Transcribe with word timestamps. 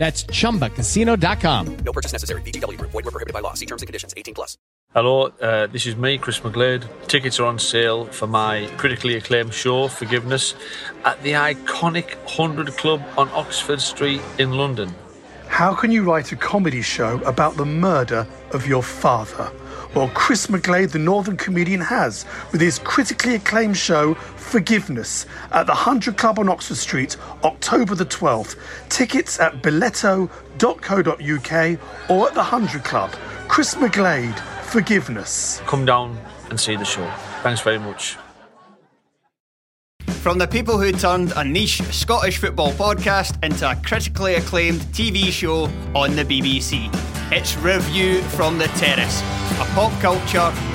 That's 0.00 0.24
chumbacasino.com. 0.24 1.76
No 1.84 1.92
purchase 1.92 2.12
necessary. 2.12 2.40
VGW 2.40 2.78
Group. 2.78 2.90
Void 2.90 3.04
were 3.04 3.10
prohibited 3.10 3.34
by 3.34 3.40
law. 3.40 3.52
See 3.52 3.66
terms 3.66 3.82
and 3.82 3.86
conditions. 3.86 4.14
18 4.16 4.32
plus. 4.32 4.56
Hello, 4.94 5.26
uh, 5.42 5.66
this 5.66 5.86
is 5.86 5.94
me, 5.94 6.16
Chris 6.16 6.40
McGlade. 6.40 6.82
Tickets 7.06 7.38
are 7.38 7.44
on 7.44 7.58
sale 7.58 8.06
for 8.06 8.26
my 8.26 8.66
critically 8.78 9.14
acclaimed 9.16 9.52
show, 9.52 9.88
Forgiveness, 9.88 10.54
at 11.04 11.22
the 11.22 11.32
iconic 11.32 12.16
100 12.24 12.76
Club 12.78 13.02
on 13.18 13.28
Oxford 13.28 13.80
Street 13.80 14.22
in 14.38 14.52
London. 14.52 14.92
How 15.48 15.74
can 15.74 15.92
you 15.92 16.02
write 16.02 16.32
a 16.32 16.36
comedy 16.36 16.80
show 16.80 17.20
about 17.24 17.56
the 17.56 17.66
murder 17.66 18.26
of 18.52 18.66
your 18.66 18.82
father? 18.82 19.52
Well, 19.94 20.10
Chris 20.14 20.46
McGlade, 20.46 20.92
the 20.92 21.00
Northern 21.00 21.36
comedian, 21.36 21.80
has 21.80 22.24
with 22.52 22.60
his 22.60 22.78
critically 22.78 23.34
acclaimed 23.34 23.76
show 23.76 24.14
Forgiveness 24.14 25.26
at 25.50 25.66
the 25.66 25.72
100 25.72 26.16
Club 26.16 26.38
on 26.38 26.48
Oxford 26.48 26.76
Street, 26.76 27.16
October 27.42 27.96
the 27.96 28.06
12th. 28.06 28.56
Tickets 28.88 29.40
at 29.40 29.62
billetto.co.uk 29.62 32.10
or 32.10 32.28
at 32.28 32.34
the 32.34 32.40
100 32.40 32.84
Club. 32.84 33.10
Chris 33.48 33.74
McGlade, 33.74 34.38
Forgiveness. 34.62 35.60
Come 35.66 35.84
down 35.84 36.16
and 36.50 36.60
see 36.60 36.76
the 36.76 36.84
show. 36.84 37.10
Thanks 37.42 37.60
very 37.60 37.78
much. 37.78 38.16
From 40.20 40.38
the 40.38 40.46
people 40.46 40.78
who 40.78 40.92
turned 40.92 41.32
a 41.34 41.42
niche 41.42 41.82
Scottish 41.90 42.38
football 42.38 42.70
podcast 42.72 43.42
into 43.42 43.68
a 43.68 43.74
critically 43.74 44.34
acclaimed 44.34 44.82
TV 44.92 45.30
show 45.30 45.64
on 45.94 46.14
the 46.14 46.24
BBC. 46.24 47.09
It's 47.32 47.56
Review 47.56 48.22
from 48.22 48.58
the 48.58 48.66
Terrace, 48.74 49.20
a 49.60 49.64
pop 49.72 49.92
culture 50.00 50.50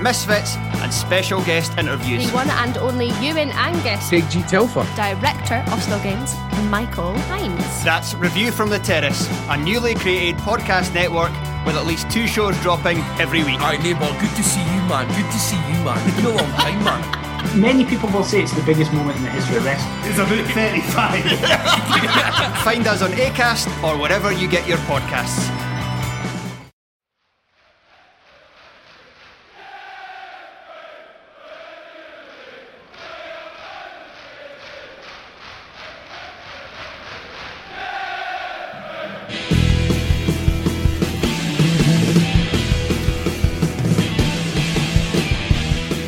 misfits, 0.00 0.56
and 0.82 0.92
special 0.92 1.42
guest 1.44 1.76
interviews. 1.78 2.26
The 2.28 2.34
one 2.34 2.50
and 2.50 2.76
only 2.78 3.08
Ewan 3.20 3.50
Angus, 3.50 4.10
Big 4.10 4.28
G 4.30 4.42
Telfer. 4.42 4.86
director 4.96 5.62
of 5.72 5.82
Still 5.82 6.00
Games, 6.00 6.34
Michael 6.70 7.16
Hines. 7.30 7.84
That's 7.84 8.14
Review 8.14 8.50
from 8.50 8.70
the 8.70 8.78
Terrace, 8.78 9.28
a 9.48 9.56
newly 9.56 9.94
created 9.94 10.36
podcast 10.40 10.92
network 10.94 11.30
with 11.66 11.76
at 11.76 11.86
least 11.86 12.10
two 12.10 12.26
shows 12.26 12.58
dropping 12.62 12.98
every 13.20 13.44
week. 13.44 13.60
Alright, 13.60 13.82
neighbour, 13.82 14.10
good 14.20 14.34
to 14.36 14.42
see 14.42 14.60
you, 14.60 14.80
man. 14.88 15.06
Good 15.08 15.30
to 15.30 15.38
see 15.38 15.56
you, 15.56 15.84
man. 15.84 15.98
It's 16.08 16.16
been 16.16 16.26
a 16.26 16.30
long 16.30 16.50
time, 16.52 16.84
man. 16.84 17.16
Many 17.60 17.84
people 17.84 18.08
will 18.10 18.24
say 18.24 18.42
it's 18.42 18.52
the 18.54 18.62
biggest 18.62 18.92
moment 18.92 19.18
in 19.18 19.24
the 19.24 19.30
history 19.30 19.56
of 19.56 19.64
wrestling. 19.64 20.10
It's 20.10 20.18
about 20.18 20.54
35. 20.54 21.24
Find 22.64 22.86
us 22.86 23.02
on 23.02 23.10
ACAST 23.12 23.68
or 23.82 23.98
wherever 24.00 24.32
you 24.32 24.48
get 24.48 24.66
your 24.68 24.78
podcasts. 24.78 25.48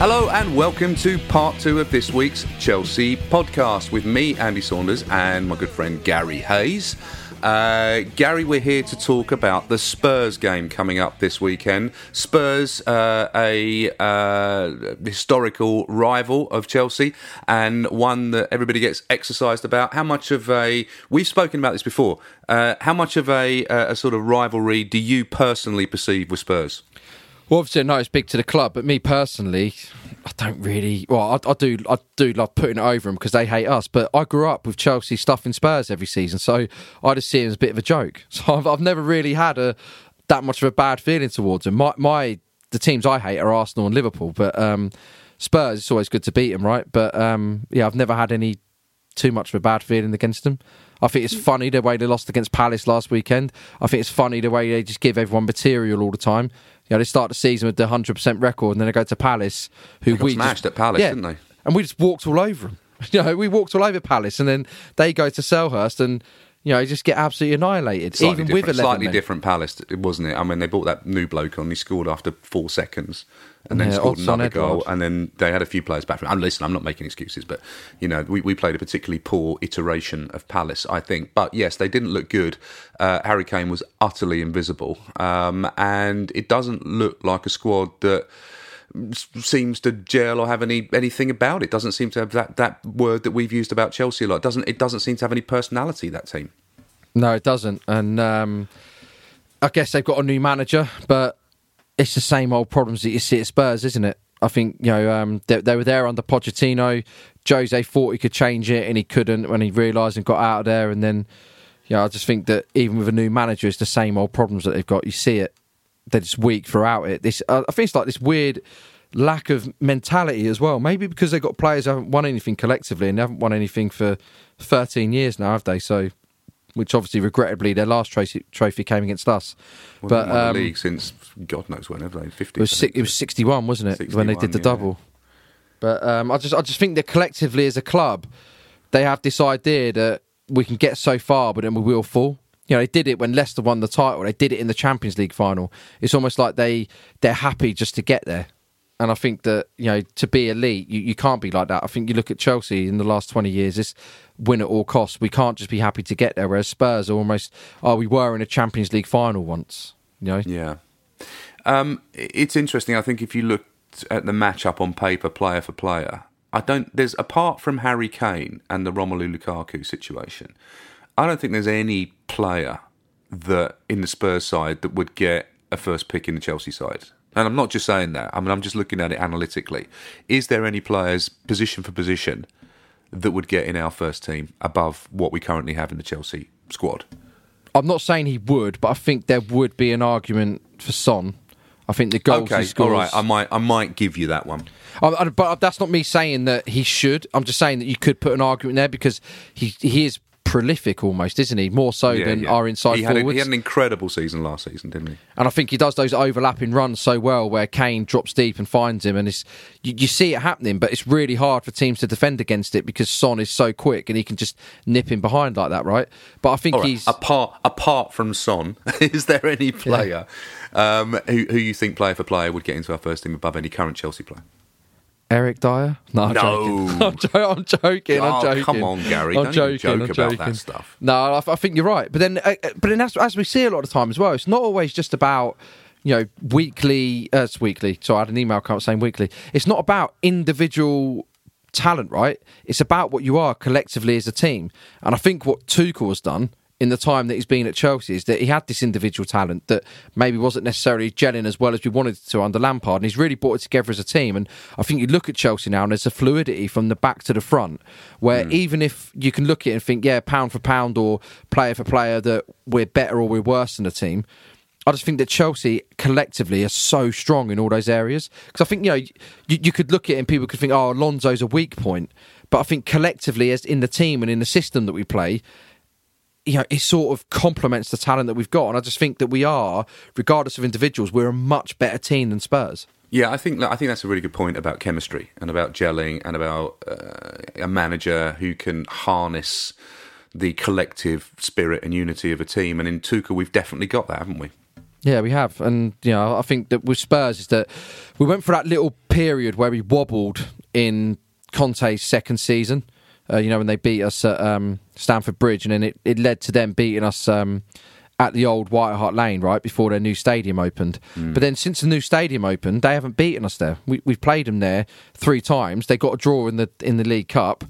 Hello 0.03 0.29
and 0.31 0.57
welcome 0.57 0.97
to 0.97 1.17
part 1.29 1.57
two 1.61 1.79
of 1.79 1.89
this 1.93 2.13
week's 2.13 2.45
Chelsea 2.59 3.17
podcast 3.17 3.93
with 3.93 4.05
me, 4.05 4.37
Andy 4.37 4.61
Saunders, 4.61 5.05
and 5.09 5.49
my 5.49 5.55
good 5.55 5.69
friend 5.69 6.03
Garry 6.03 6.39
Hayes. 6.39 6.97
Uh, 7.41 8.01
Garry, 8.17 8.43
we're 8.43 8.59
here 8.59 8.83
to 8.83 8.99
talk 8.99 9.31
about 9.31 9.69
the 9.69 9.79
Spurs 9.79 10.39
game 10.39 10.69
coming 10.69 10.99
up 10.99 11.21
this 11.21 11.41
weekend. 11.41 11.93
Spurs, 12.11 12.85
uh, 12.89 13.31
a 13.33 13.93
uh, 14.01 14.97
historical 15.05 15.87
rival 15.87 16.51
of 16.51 16.67
Chelsea, 16.67 17.15
and 17.47 17.89
one 17.89 18.33
that 18.33 18.49
everybody 18.51 18.81
gets 18.81 19.05
exercised 19.09 19.65
about. 19.65 19.95
How 19.95 20.03
much 20.03 20.33
of 20.33 20.51
a 20.51 20.85
we've 21.11 21.29
spoken 21.29 21.61
about 21.61 21.75
this 21.75 21.85
before? 21.85 22.19
Uh, 22.49 22.75
how 22.81 22.93
much 22.93 23.17
of 23.17 23.29
a, 23.29 23.67
a 23.67 23.95
sort 23.95 24.15
of 24.15 24.27
rivalry 24.27 24.83
do 24.83 24.99
you 24.99 25.25
personally 25.25 25.87
perceive 25.87 26.29
with 26.29 26.41
Spurs? 26.41 26.83
Well, 27.53 27.59
obviously, 27.59 27.81
I 27.81 27.85
know 27.85 27.99
it's 27.99 28.09
big 28.09 28.29
to 28.29 28.39
the 28.39 28.45
club, 28.45 28.73
but 28.73 28.87
me 28.87 28.99
personally, 28.99 29.75
I 30.25 30.31
don't 30.39 30.63
really. 30.63 31.05
Well, 31.07 31.33
I, 31.33 31.51
I 31.51 31.53
do. 31.53 31.77
I 31.87 31.99
do 32.17 32.33
love 32.33 32.55
putting 32.55 32.79
it 32.79 32.81
over 32.81 33.11
them 33.11 33.17
because 33.17 33.33
they 33.33 33.45
hate 33.45 33.67
us. 33.67 33.89
But 33.89 34.09
I 34.15 34.25
grew 34.25 34.49
up 34.49 34.67
with 34.67 34.79
Chelsea 34.79 35.17
stuffing 35.17 35.53
Spurs 35.53 35.91
every 35.91 36.07
season, 36.07 36.39
so 36.39 36.67
I 37.03 37.12
just 37.12 37.29
see 37.29 37.43
it 37.43 37.49
as 37.49 37.53
a 37.53 37.59
bit 37.59 37.69
of 37.69 37.77
a 37.77 37.83
joke. 37.83 38.25
So 38.31 38.55
I've, 38.55 38.67
I've 38.67 38.81
never 38.81 39.03
really 39.03 39.35
had 39.35 39.59
a 39.59 39.77
that 40.29 40.45
much 40.45 40.62
of 40.62 40.69
a 40.69 40.73
bad 40.73 40.99
feeling 40.99 41.29
towards 41.29 41.65
them. 41.65 41.75
My, 41.75 41.93
my 41.99 42.39
the 42.71 42.79
teams 42.79 43.05
I 43.05 43.19
hate 43.19 43.38
are 43.38 43.53
Arsenal 43.53 43.85
and 43.85 43.94
Liverpool, 43.94 44.32
but 44.32 44.59
um, 44.59 44.91
Spurs. 45.37 45.81
It's 45.81 45.91
always 45.91 46.09
good 46.09 46.23
to 46.23 46.32
beat 46.32 46.53
them, 46.53 46.65
right? 46.65 46.91
But 46.91 47.15
um, 47.15 47.67
yeah, 47.69 47.85
I've 47.85 47.94
never 47.94 48.15
had 48.15 48.32
any 48.32 48.56
too 49.15 49.31
much 49.31 49.50
of 49.50 49.59
a 49.59 49.61
bad 49.61 49.82
feeling 49.82 50.15
against 50.15 50.44
them. 50.44 50.59
I 51.03 51.09
think 51.09 51.25
it's 51.25 51.35
funny 51.35 51.69
the 51.69 51.82
way 51.82 51.97
they 51.97 52.06
lost 52.06 52.29
against 52.29 52.53
Palace 52.53 52.87
last 52.87 53.11
weekend. 53.11 53.53
I 53.81 53.88
think 53.88 54.00
it's 54.00 54.09
funny 54.09 54.41
the 54.41 54.50
way 54.50 54.71
they 54.71 54.82
just 54.82 55.00
give 55.00 55.19
everyone 55.19 55.44
material 55.44 56.00
all 56.00 56.12
the 56.12 56.17
time. 56.17 56.50
You 56.93 56.97
know, 56.97 57.00
they 57.00 57.05
start 57.05 57.31
the 57.31 57.35
season 57.35 57.69
with 57.69 57.77
the 57.77 57.87
hundred 57.87 58.12
percent 58.12 58.39
record, 58.39 58.73
and 58.73 58.81
then 58.83 58.87
they 58.87 58.93
go 58.93 59.03
to 59.03 59.17
Palace, 59.17 59.71
who 60.03 60.15
we 60.17 60.35
smashed 60.35 60.65
just, 60.65 60.67
at 60.67 60.75
Palace, 60.75 61.00
yeah, 61.00 61.09
didn't 61.09 61.23
they? 61.23 61.37
And 61.65 61.75
we 61.75 61.81
just 61.81 61.99
walked 61.99 62.27
all 62.27 62.39
over 62.39 62.67
them. 62.69 62.79
You 63.12 63.23
know, 63.23 63.35
we 63.35 63.49
walked 63.49 63.75
all 63.75 63.83
over 63.83 63.99
Palace, 63.99 64.39
and 64.39 64.47
then 64.47 64.67
they 64.97 65.15
go 65.15 65.31
to 65.31 65.41
Selhurst, 65.41 66.00
and 66.00 66.23
You 66.65 66.75
know, 66.75 66.85
just 66.85 67.05
get 67.05 67.17
absolutely 67.17 67.55
annihilated, 67.55 68.15
Slightly 68.15 68.43
even 68.44 68.53
with 68.53 68.65
11 68.65 68.75
slightly 68.75 69.06
men. 69.06 69.12
different 69.15 69.43
Palace, 69.43 69.81
wasn't 69.91 70.29
it? 70.29 70.35
I 70.37 70.43
mean, 70.44 70.59
they 70.59 70.67
bought 70.67 70.85
that 70.85 71.06
new 71.06 71.27
bloke 71.27 71.59
on. 71.59 71.71
He 71.71 71.77
scored 71.77 72.06
after 72.06 72.33
four 72.43 72.69
seconds, 72.69 73.25
and 73.70 73.81
then 73.81 73.88
Yeah, 73.88 73.97
scored 73.97 74.19
another 74.19 74.49
goal. 74.49 74.82
And 74.87 75.00
then 75.00 75.31
they 75.38 75.53
had 75.53 75.62
a 75.62 75.67
few 75.67 75.82
players 75.82 76.05
back 76.05 76.19
from. 76.19 76.29
And 76.29 76.41
listen, 76.41 76.64
I'm 76.64 76.73
not 76.73 76.82
making 76.82 77.06
excuses, 77.06 77.44
but 77.44 77.61
you 78.00 78.09
know, 78.09 78.23
we, 78.23 78.41
we 78.41 78.55
played 78.55 78.75
a 78.75 78.79
particularly 78.79 79.19
poor 79.19 79.59
iteration 79.61 80.31
of 80.32 80.47
Palace, 80.49 80.87
I 80.91 81.00
think. 81.00 81.31
But 81.35 81.55
yes, 81.55 81.76
they 81.76 81.88
didn't 81.88 82.11
look 82.11 82.29
good. 82.29 82.56
Uh, 82.99 83.20
Harry 83.25 83.44
Kane 83.44 83.70
was 83.70 83.82
utterly 84.00 84.41
invisible, 84.41 84.99
um, 85.17 85.70
and 85.76 86.32
it 86.35 86.49
doesn't 86.49 86.87
look 86.87 87.23
like 87.25 87.47
a 87.47 87.50
squad 87.50 88.00
that 88.00 88.29
seems 89.14 89.81
to 89.81 89.93
gel 89.93 90.38
or 90.38 90.47
have 90.47 90.62
any 90.62 90.88
anything 90.93 91.31
about 91.31 91.62
it. 91.62 91.70
Doesn't 91.70 91.93
seem 91.93 92.11
to 92.11 92.20
have 92.20 92.31
that, 92.32 92.56
that 92.56 92.85
word 92.85 93.23
that 93.23 93.31
we've 93.31 93.53
used 93.53 93.73
about 93.73 93.93
Chelsea 93.93 94.25
a 94.25 94.29
lot. 94.29 94.43
Doesn't 94.43 94.69
it? 94.69 94.79
Doesn't 94.79 95.00
seem 95.00 95.17
to 95.17 95.25
have 95.25 95.32
any 95.32 95.41
personality. 95.41 96.09
That 96.09 96.26
team. 96.26 96.50
No, 97.14 97.35
it 97.35 97.43
doesn't. 97.43 97.82
And 97.87 98.19
um, 98.19 98.69
I 99.61 99.69
guess 99.69 99.93
they've 99.93 100.05
got 100.05 100.19
a 100.19 100.23
new 100.23 100.41
manager, 100.41 100.88
but 101.09 101.37
it's 102.02 102.14
the 102.14 102.20
same 102.20 102.52
old 102.52 102.69
problems 102.69 103.02
that 103.02 103.10
you 103.10 103.19
see 103.19 103.40
at 103.40 103.46
Spurs, 103.46 103.84
isn't 103.84 104.04
it? 104.04 104.19
I 104.43 104.49
think 104.49 104.76
you 104.81 104.90
know 104.90 105.10
um, 105.12 105.40
they, 105.46 105.60
they 105.60 105.76
were 105.76 105.84
there 105.84 106.06
under 106.06 106.20
Pochettino. 106.20 107.04
Jose 107.49 107.82
thought 107.84 108.10
he 108.10 108.19
could 108.19 108.32
change 108.32 108.70
it, 108.70 108.88
and 108.88 108.96
he 108.96 109.04
couldn't 109.04 109.49
when 109.49 109.60
he 109.60 109.70
realised 109.70 110.16
and 110.16 110.26
got 110.26 110.40
out 110.40 110.60
of 110.60 110.64
there. 110.66 110.90
And 110.90 111.02
then, 111.02 111.26
know, 111.90 112.04
I 112.04 112.08
just 112.08 112.26
think 112.26 112.46
that 112.46 112.66
even 112.75 112.99
with 112.99 113.08
a 113.08 113.12
new 113.12 113.31
manager, 113.31 113.69
it's 113.69 113.76
the 113.76 113.87
same 113.87 114.19
old 114.19 114.32
problems 114.32 114.64
that 114.64 114.75
they've 114.75 114.84
got. 114.84 115.06
You 115.06 115.12
see 115.12 115.38
it; 115.38 115.54
they're 116.10 116.20
just 116.20 116.38
weak 116.38 116.66
throughout 116.66 117.04
it. 117.04 117.22
This, 117.22 117.43
uh, 117.49 117.62
I 117.69 117.72
think, 117.72 117.87
it's 117.87 117.94
like 117.94 118.06
this 118.06 118.20
weird 118.20 118.60
lack 119.14 119.49
of 119.49 119.72
mentality 119.81 120.49
as 120.49 120.60
well. 120.60 120.81
Maybe 120.81 121.06
because 121.06 121.31
they've 121.31 121.40
got 121.40 121.56
players 121.56 121.84
who 121.84 121.90
haven't 121.90 122.10
won 122.10 122.26
anything 122.26 122.56
collectively 122.56 123.08
and 123.08 123.19
they 123.19 123.22
haven't 123.22 123.38
won 123.38 123.52
anything 123.52 123.90
for 123.90 124.16
thirteen 124.58 125.12
years 125.12 125.38
now, 125.38 125.52
have 125.52 125.64
they? 125.64 125.78
So 125.78 126.10
which 126.75 126.95
obviously, 126.95 127.21
regrettably, 127.21 127.73
their 127.73 127.87
last 127.87 128.13
trophy, 128.13 128.45
trophy 128.51 128.85
came 128.85 129.05
against 129.05 129.29
us. 129.29 129.55
Well, 130.01 130.09
but 130.09 130.29
um, 130.29 130.55
the 130.55 130.61
league 130.61 130.79
since 130.79 131.13
God 131.47 131.69
knows 131.69 131.91
when, 131.91 132.01
have 132.01 132.13
they? 132.13 132.31
Fifty. 132.31 132.61
it 132.61 132.63
was 132.63 132.83
it 132.83 133.01
was 133.01 133.15
sixty 133.15 133.45
one, 133.45 133.67
wasn't 133.67 134.01
it, 134.01 134.15
when 134.15 134.27
they 134.27 134.35
did 134.35 134.53
the 134.53 134.59
yeah. 134.59 134.65
double? 134.65 134.99
But 135.81 136.03
um, 136.03 136.31
I 136.31 136.39
just 136.39 136.55
I 136.55 136.63
just 136.63 136.79
think 136.79 136.95
that 136.97 137.07
collectively 137.07 137.67
as 137.67 137.77
a 137.77 137.83
club, 137.83 138.27
they 138.93 139.03
have 139.03 139.23
this 139.23 139.41
idea 139.41 139.93
that 139.93 140.23
we 140.49 140.65
can 140.65 140.77
get 140.77 140.97
so 140.97 141.19
far, 141.19 141.53
but 141.53 141.63
then 141.63 141.75
we 141.75 141.81
will 141.81 142.03
fall. 142.03 142.39
You 142.69 142.77
know, 142.77 142.83
they 142.83 142.87
did 142.87 143.09
it 143.09 143.19
when 143.19 143.33
Leicester 143.33 143.63
won 143.63 143.81
the 143.81 143.89
title. 143.89 144.23
They 144.23 144.33
did 144.33 144.53
it 144.53 144.61
in 144.61 144.67
the 144.67 144.75
Champions 144.75 145.19
League 145.19 145.33
final. 145.33 145.73
It's 146.01 146.15
almost 146.15 146.39
like 146.39 146.57
they 146.57 146.89
they're 147.21 147.35
happy 147.35 147.75
just 147.75 147.95
to 147.97 148.03
get 148.03 148.25
there. 148.25 148.47
And 149.02 149.10
I 149.10 149.14
think 149.14 149.43
that 149.43 149.66
you 149.78 149.87
know 149.87 150.00
to 150.00 150.26
be 150.28 150.49
elite, 150.49 150.88
you, 150.88 151.00
you 151.00 151.16
can't 151.16 151.40
be 151.40 151.50
like 151.50 151.66
that. 151.66 151.82
I 151.82 151.88
think 151.88 152.08
you 152.08 152.14
look 152.14 152.31
at 152.31 152.38
Chelsea 152.38 152.87
in 152.87 152.99
the 152.99 153.04
last 153.04 153.31
twenty 153.31 153.50
years. 153.50 153.75
this 153.75 153.94
win 154.38 154.60
at 154.60 154.69
all 154.69 154.84
costs. 154.84 155.20
We 155.20 155.28
can't 155.28 155.58
just 155.58 155.70
be 155.70 155.81
happy 155.81 156.04
to 156.04 156.14
get 156.14 156.37
there. 156.37 156.46
Whereas 156.46 156.69
Spurs 156.69 157.10
are 157.10 157.14
almost, 157.14 157.52
oh, 157.82 157.96
we 157.96 158.06
were 158.06 158.34
in 158.37 158.43
a 158.43 158.46
Champions 158.46 158.93
League 158.93 159.08
final 159.08 159.44
once. 159.44 159.94
You 160.20 160.26
know, 160.28 160.43
Yeah. 160.46 160.76
Um, 161.64 162.02
it's 162.14 162.54
interesting. 162.54 162.94
I 162.94 163.02
think 163.02 163.22
if 163.22 163.34
you 163.34 163.43
looked 163.43 164.04
at 164.08 164.25
the 164.25 164.32
matchup 164.32 164.81
on 164.81 164.94
paper, 164.94 165.28
player 165.28 165.60
for 165.60 165.72
player, 165.72 166.25
I 166.52 166.60
don't. 166.60 166.94
There's 166.94 167.16
apart 167.19 167.60
from 167.60 167.78
Harry 167.78 168.08
Kane 168.08 168.62
and 168.70 168.87
the 168.87 168.93
Romelu 168.93 169.37
Lukaku 169.37 169.84
situation, 169.84 170.54
I 171.19 171.26
don't 171.26 171.40
think 171.40 171.52
there's 171.52 171.66
any 171.66 172.12
player 172.28 172.78
that 173.31 173.78
in 173.88 174.00
the 174.00 174.06
Spurs 174.06 174.44
side 174.44 174.82
that 174.82 174.94
would 174.94 175.16
get 175.16 175.49
a 175.72 175.76
first 175.76 176.06
pick 176.06 176.28
in 176.28 176.37
the 176.37 176.40
Chelsea 176.40 176.70
side. 176.70 177.06
And 177.34 177.46
I'm 177.46 177.56
not 177.56 177.70
just 177.70 177.87
saying 177.87 178.12
that. 178.12 178.31
I 178.34 178.40
mean, 178.40 178.50
I'm 178.50 178.61
just 178.61 178.76
looking 178.76 179.00
at 179.00 179.11
it 179.12 179.19
analytically. 179.19 179.87
Is 180.29 180.49
there 180.49 180.67
any 180.67 180.81
players, 180.81 181.29
position 181.29 181.82
for 181.82 181.93
position, 181.93 182.46
that 183.11 183.31
would 183.31 183.49
get 183.49 183.67
in 183.67 183.76
our 183.76 183.90
first 183.90 184.23
team 184.25 184.52
above 184.61 185.08
what 185.11 185.32
we 185.32 185.40
currently 185.40 185.75
have 185.75 185.90
in 185.90 185.96
the 185.99 186.02
Chelsea 186.02 186.50
squad? 186.70 187.05
I'm 187.75 187.87
not 187.87 188.02
saying 188.02 188.26
he 188.26 188.38
would, 188.38 188.81
but 188.81 188.88
I 188.88 188.94
think 188.94 189.26
there 189.26 189.40
would 189.40 189.76
be 189.76 189.93
an 189.93 190.02
argument 190.02 190.61
for 190.79 190.93
Son. 190.93 191.34
I 191.88 191.94
think 191.94 192.12
the 192.12 192.19
goals 192.19 192.52
okay, 192.52 192.61
he 192.61 192.67
scores. 192.67 192.87
all 192.87 192.93
right. 192.93 193.11
I 193.12 193.23
might, 193.23 193.49
I 193.50 193.58
might 193.58 193.96
give 193.96 194.17
you 194.17 194.26
that 194.28 194.46
one. 194.46 194.69
I, 195.02 195.08
I- 195.08 195.28
but 195.31 195.61
that's 195.61 195.81
not 195.81 195.90
me 195.90 196.02
saying 196.02 196.44
that 196.44 196.69
he 196.69 196.82
should. 196.82 197.26
I'm 197.35 197.44
just 197.44 197.58
saying 197.58 197.78
that 197.81 197.87
you 197.87 197.96
could 197.96 198.20
put 198.20 198.32
an 198.32 198.40
argument 198.40 198.76
there 198.76 198.88
because 198.88 199.20
he 199.55 199.75
he 199.81 200.05
is 200.05 200.19
prolific 200.52 201.02
almost, 201.02 201.38
isn't 201.38 201.56
he? 201.56 201.70
More 201.70 201.94
so 201.94 202.10
Yeah, 202.10 202.26
than 202.26 202.43
yeah. 202.43 202.50
our 202.50 202.69
inside 202.69 202.96
he 202.96 203.02
had, 203.04 203.16
a, 203.16 203.20
forwards. 203.20 203.34
he 203.34 203.38
had 203.38 203.46
an 203.46 203.54
incredible 203.54 204.10
season 204.10 204.43
last 204.43 204.70
season, 204.70 204.90
didn't 204.90 205.08
he? 205.08 205.16
And 205.38 205.49
I 205.49 205.50
think 205.50 205.70
he 205.70 205.78
does 205.78 205.94
those 205.94 206.12
overlapping 206.12 206.72
runs 206.72 207.00
so 207.00 207.19
well 207.19 207.49
where 207.49 207.66
Kane 207.66 208.04
drops 208.04 208.34
deep 208.34 208.58
and 208.58 208.69
finds 208.69 209.06
him. 209.06 209.16
And 209.16 209.26
it's, 209.26 209.46
you, 209.82 209.94
you 209.96 210.06
see 210.06 210.34
it 210.34 210.43
happening, 210.43 210.78
but 210.78 210.93
it's 210.93 211.06
really 211.06 211.37
hard 211.37 211.64
for 211.64 211.70
teams 211.70 212.00
to 212.00 212.06
defend 212.06 212.38
against 212.38 212.75
it 212.75 212.84
because 212.84 213.08
Son 213.08 213.40
is 213.40 213.49
so 213.49 213.72
quick 213.72 214.10
and 214.10 214.16
he 214.19 214.22
can 214.22 214.37
just 214.37 214.58
nip 214.84 215.10
him 215.10 215.22
behind 215.22 215.56
like 215.56 215.70
that, 215.70 215.87
right? 215.87 216.06
But 216.43 216.52
I 216.52 216.56
think 216.56 216.76
right, 216.76 216.84
he's. 216.84 217.08
apart 217.08 217.58
apart 217.64 218.12
from 218.12 218.34
Son. 218.34 218.76
is 219.00 219.25
there 219.25 219.44
any 219.46 219.72
player 219.72 220.26
um, 220.75 221.19
who 221.26 221.46
who 221.49 221.56
you 221.56 221.72
think 221.72 221.96
player 221.96 222.14
for 222.14 222.25
player 222.25 222.52
would 222.52 222.64
get 222.64 222.76
into 222.76 222.93
our 222.93 222.99
first 222.99 223.22
team 223.25 223.34
above 223.34 223.56
any 223.56 223.70
current 223.70 223.96
Chelsea 223.96 224.22
player? 224.22 224.43
Eric 225.32 225.61
Dier? 225.61 225.99
No, 226.12 226.23
I'm 226.25 226.32
No. 226.34 226.40
joking. 226.43 227.02
I'm, 227.02 227.17
jo- 227.17 227.50
I'm 227.50 227.64
joking. 227.64 228.20
I'm 228.20 228.32
Oh, 228.34 228.43
joking. 228.43 228.64
come 228.64 228.84
on, 228.84 229.02
Garry. 229.05 229.37
I'm 229.37 229.44
Don't 229.44 229.52
joking. 229.52 229.79
joke 229.79 229.94
I'm 229.94 230.02
about 230.02 230.17
joking. 230.17 230.37
that 230.38 230.56
stuff. 230.56 230.96
No, 231.00 231.14
I, 231.34 231.38
I 231.52 231.56
think 231.56 231.75
you're 231.76 231.84
right. 231.84 232.11
But 232.12 232.19
then, 232.19 232.38
uh, 232.38 232.55
uh, 232.62 232.69
but 232.81 232.88
then, 232.90 233.00
as, 233.00 233.17
as 233.17 233.37
we 233.37 233.44
see 233.44 233.64
a 233.64 233.70
lot 233.70 233.79
of 233.79 233.84
the 233.88 233.93
time 233.93 234.11
as 234.11 234.19
well, 234.19 234.32
it's 234.32 234.46
not 234.46 234.61
always 234.61 234.93
just 234.93 235.14
about 235.14 235.56
you 236.02 236.14
know 236.14 236.25
weekly. 236.50 237.29
Uh, 237.32 237.44
it's 237.44 237.61
weekly. 237.61 237.99
So 238.02 238.17
I 238.17 238.20
had 238.20 238.29
an 238.29 238.37
email 238.38 238.61
come 238.61 238.79
saying 238.81 239.00
weekly. 239.00 239.31
It's 239.52 239.67
not 239.67 239.79
about 239.79 240.14
individual 240.23 241.26
talent, 241.73 242.11
right? 242.11 242.38
It's 242.67 242.81
about 242.82 243.11
what 243.12 243.25
you 243.25 243.38
are 243.38 243.55
collectively 243.55 244.17
as 244.17 244.26
a 244.26 244.32
team. 244.32 244.70
And 245.02 245.14
I 245.14 245.19
think 245.19 245.46
what 245.46 245.67
Tuchel 245.67 246.08
has 246.11 246.20
done 246.20 246.50
in 246.82 246.88
the 246.88 246.96
time 246.96 247.29
that 247.29 247.34
he's 247.34 247.46
been 247.46 247.69
at 247.69 247.76
Chelsea 247.76 248.17
is 248.17 248.25
that 248.25 248.40
he 248.40 248.46
had 248.46 248.67
this 248.67 248.82
individual 248.82 249.25
talent 249.25 249.64
that 249.69 249.84
maybe 250.17 250.37
wasn't 250.37 250.64
necessarily 250.64 251.12
gelling 251.12 251.46
as 251.46 251.61
well 251.61 251.75
as 251.75 251.84
we 251.84 251.93
wanted 251.93 252.17
to 252.17 252.43
under 252.43 252.58
Lampard, 252.58 252.96
and 252.96 253.05
he's 253.05 253.17
really 253.17 253.37
brought 253.37 253.55
it 253.55 253.62
together 253.62 253.93
as 253.93 254.00
a 254.00 254.05
team. 254.05 254.34
And 254.34 254.49
I 254.76 254.82
think 254.82 254.99
you 254.99 255.06
look 255.06 255.29
at 255.29 255.37
Chelsea 255.37 255.70
now, 255.70 255.84
and 255.84 255.93
there's 255.93 256.06
a 256.06 256.11
fluidity 256.11 256.67
from 256.67 256.88
the 256.88 256.96
back 256.96 257.23
to 257.23 257.32
the 257.32 257.40
front, 257.40 257.81
where 258.19 258.43
hmm. 258.43 258.50
even 258.50 258.82
if 258.82 259.12
you 259.14 259.31
can 259.31 259.46
look 259.46 259.64
at 259.64 259.70
it 259.70 259.73
and 259.75 259.82
think, 259.82 260.05
yeah, 260.05 260.19
pound 260.19 260.50
for 260.50 260.58
pound 260.58 260.99
or 260.99 261.20
player 261.50 261.76
for 261.76 261.84
player, 261.84 262.20
that 262.20 262.46
we're 262.67 262.85
better 262.85 263.20
or 263.20 263.28
we're 263.28 263.43
worse 263.43 263.76
than 263.76 263.85
the 263.85 263.93
team. 263.93 264.25
I 264.85 264.90
just 264.90 265.05
think 265.05 265.19
that 265.19 265.28
Chelsea 265.28 265.82
collectively 265.99 266.64
are 266.64 266.69
so 266.69 267.12
strong 267.12 267.52
in 267.52 267.61
all 267.61 267.69
those 267.69 267.88
areas. 267.88 268.28
Because 268.46 268.67
I 268.67 268.69
think, 268.69 268.85
you 268.85 268.90
know, 268.90 268.96
you, 268.96 269.11
you 269.46 269.70
could 269.70 269.93
look 269.93 270.11
at 270.11 270.17
it 270.17 270.19
and 270.19 270.26
people 270.26 270.49
could 270.49 270.58
think, 270.58 270.73
oh, 270.73 270.90
Alonso's 270.90 271.43
a 271.43 271.46
weak 271.46 271.76
point. 271.76 272.11
But 272.50 272.58
I 272.58 272.62
think 272.64 272.87
collectively, 272.87 273.52
as 273.52 273.64
in 273.64 273.78
the 273.78 273.87
team 273.87 274.20
and 274.23 274.28
in 274.28 274.40
the 274.40 274.44
system 274.44 274.87
that 274.87 274.93
we 274.93 275.05
play, 275.05 275.43
you 276.44 276.55
know, 276.55 276.65
it 276.71 276.81
sort 276.81 277.19
of 277.19 277.29
complements 277.31 277.91
the 277.91 277.97
talent 277.97 278.27
that 278.27 278.35
we've 278.35 278.50
got. 278.50 278.69
And 278.69 278.77
I 278.77 278.81
just 278.81 278.99
think 278.99 279.19
that 279.19 279.29
we 279.29 279.44
are, 279.44 279.87
regardless 280.17 280.59
of 280.59 280.65
individuals, 280.65 281.12
we're 281.12 281.29
a 281.29 281.33
much 281.33 281.79
better 281.79 281.99
team 281.99 282.31
than 282.31 282.41
Spurs. 282.41 282.87
Yeah, 283.11 283.31
I 283.31 283.37
think 283.37 283.62
I 283.62 283.77
think 283.77 283.91
that's 283.91 284.05
a 284.05 284.09
really 284.09 284.23
good 284.23 284.33
point 284.33 284.56
about 284.56 284.81
chemistry 284.81 285.31
and 285.37 285.50
about 285.50 285.75
gelling 285.75 286.23
and 286.25 286.35
about 286.35 286.83
uh, 286.89 287.62
a 287.62 287.69
manager 287.69 288.37
who 288.39 288.55
can 288.55 288.87
harness 288.89 289.75
the 290.35 290.55
collective 290.55 291.31
spirit 291.39 291.85
and 291.85 291.93
unity 291.93 292.33
of 292.33 292.41
a 292.41 292.47
team. 292.47 292.81
And 292.81 292.88
in 292.88 293.00
Tuchel, 293.00 293.37
we've 293.37 293.53
definitely 293.53 293.87
got 293.87 294.09
that, 294.09 294.19
haven't 294.19 294.38
we? 294.38 294.50
Yeah, 295.03 295.21
we 295.21 295.31
have, 295.31 295.61
and 295.61 295.93
you 296.03 296.12
know, 296.12 296.38
I 296.38 296.43
think 296.43 296.71
that 296.71 296.85
with 296.85 296.97
Spurs 296.97 297.41
is 297.41 297.49
that 297.49 297.69
we 298.19 298.27
went 298.27 298.45
for 298.45 298.53
that 298.53 298.67
little 298.67 298.93
period 299.09 299.57
where 299.57 299.71
we 299.71 299.81
wobbled 299.81 300.47
in 300.73 301.19
Conte's 301.52 302.02
second 302.02 302.38
season. 302.38 302.85
Uh, 303.33 303.39
you 303.39 303.49
know, 303.49 303.59
when 303.59 303.67
they 303.67 303.77
beat 303.77 304.03
us 304.03 304.25
at 304.25 304.39
um, 304.41 304.79
Stamford 304.95 305.39
Bridge, 305.39 305.65
and 305.65 305.73
then 305.73 305.83
it, 305.83 305.99
it 306.05 306.19
led 306.19 306.41
to 306.43 306.53
them 306.53 306.73
beating 306.73 307.03
us 307.03 307.29
um, 307.29 307.62
at 308.21 308.35
the 308.35 308.45
old 308.45 308.69
White 308.69 308.95
Hart 308.97 309.15
Lane, 309.15 309.41
right 309.41 309.62
before 309.62 309.89
their 309.91 309.99
new 310.01 310.15
stadium 310.15 310.59
opened. 310.59 310.99
But 311.17 311.41
then 311.41 311.57
since 311.57 311.81
the 311.81 311.87
new 311.87 312.01
stadium 312.03 312.45
opened, 312.45 312.83
they 312.83 312.95
haven't 312.95 313.17
beaten 313.17 313.45
us 313.45 313.57
there. 313.57 313.79
We, 313.87 314.03
we've 314.05 314.21
played 314.21 314.47
them 314.47 314.61
there 314.61 314.87
three 315.15 315.41
times. 315.41 315.87
They 315.87 315.97
got 315.97 316.12
a 316.15 316.17
draw 316.19 316.47
in 316.47 316.57
the 316.57 316.69
in 316.81 316.99
the 316.99 317.05
League 317.05 317.29
Cup. 317.29 317.65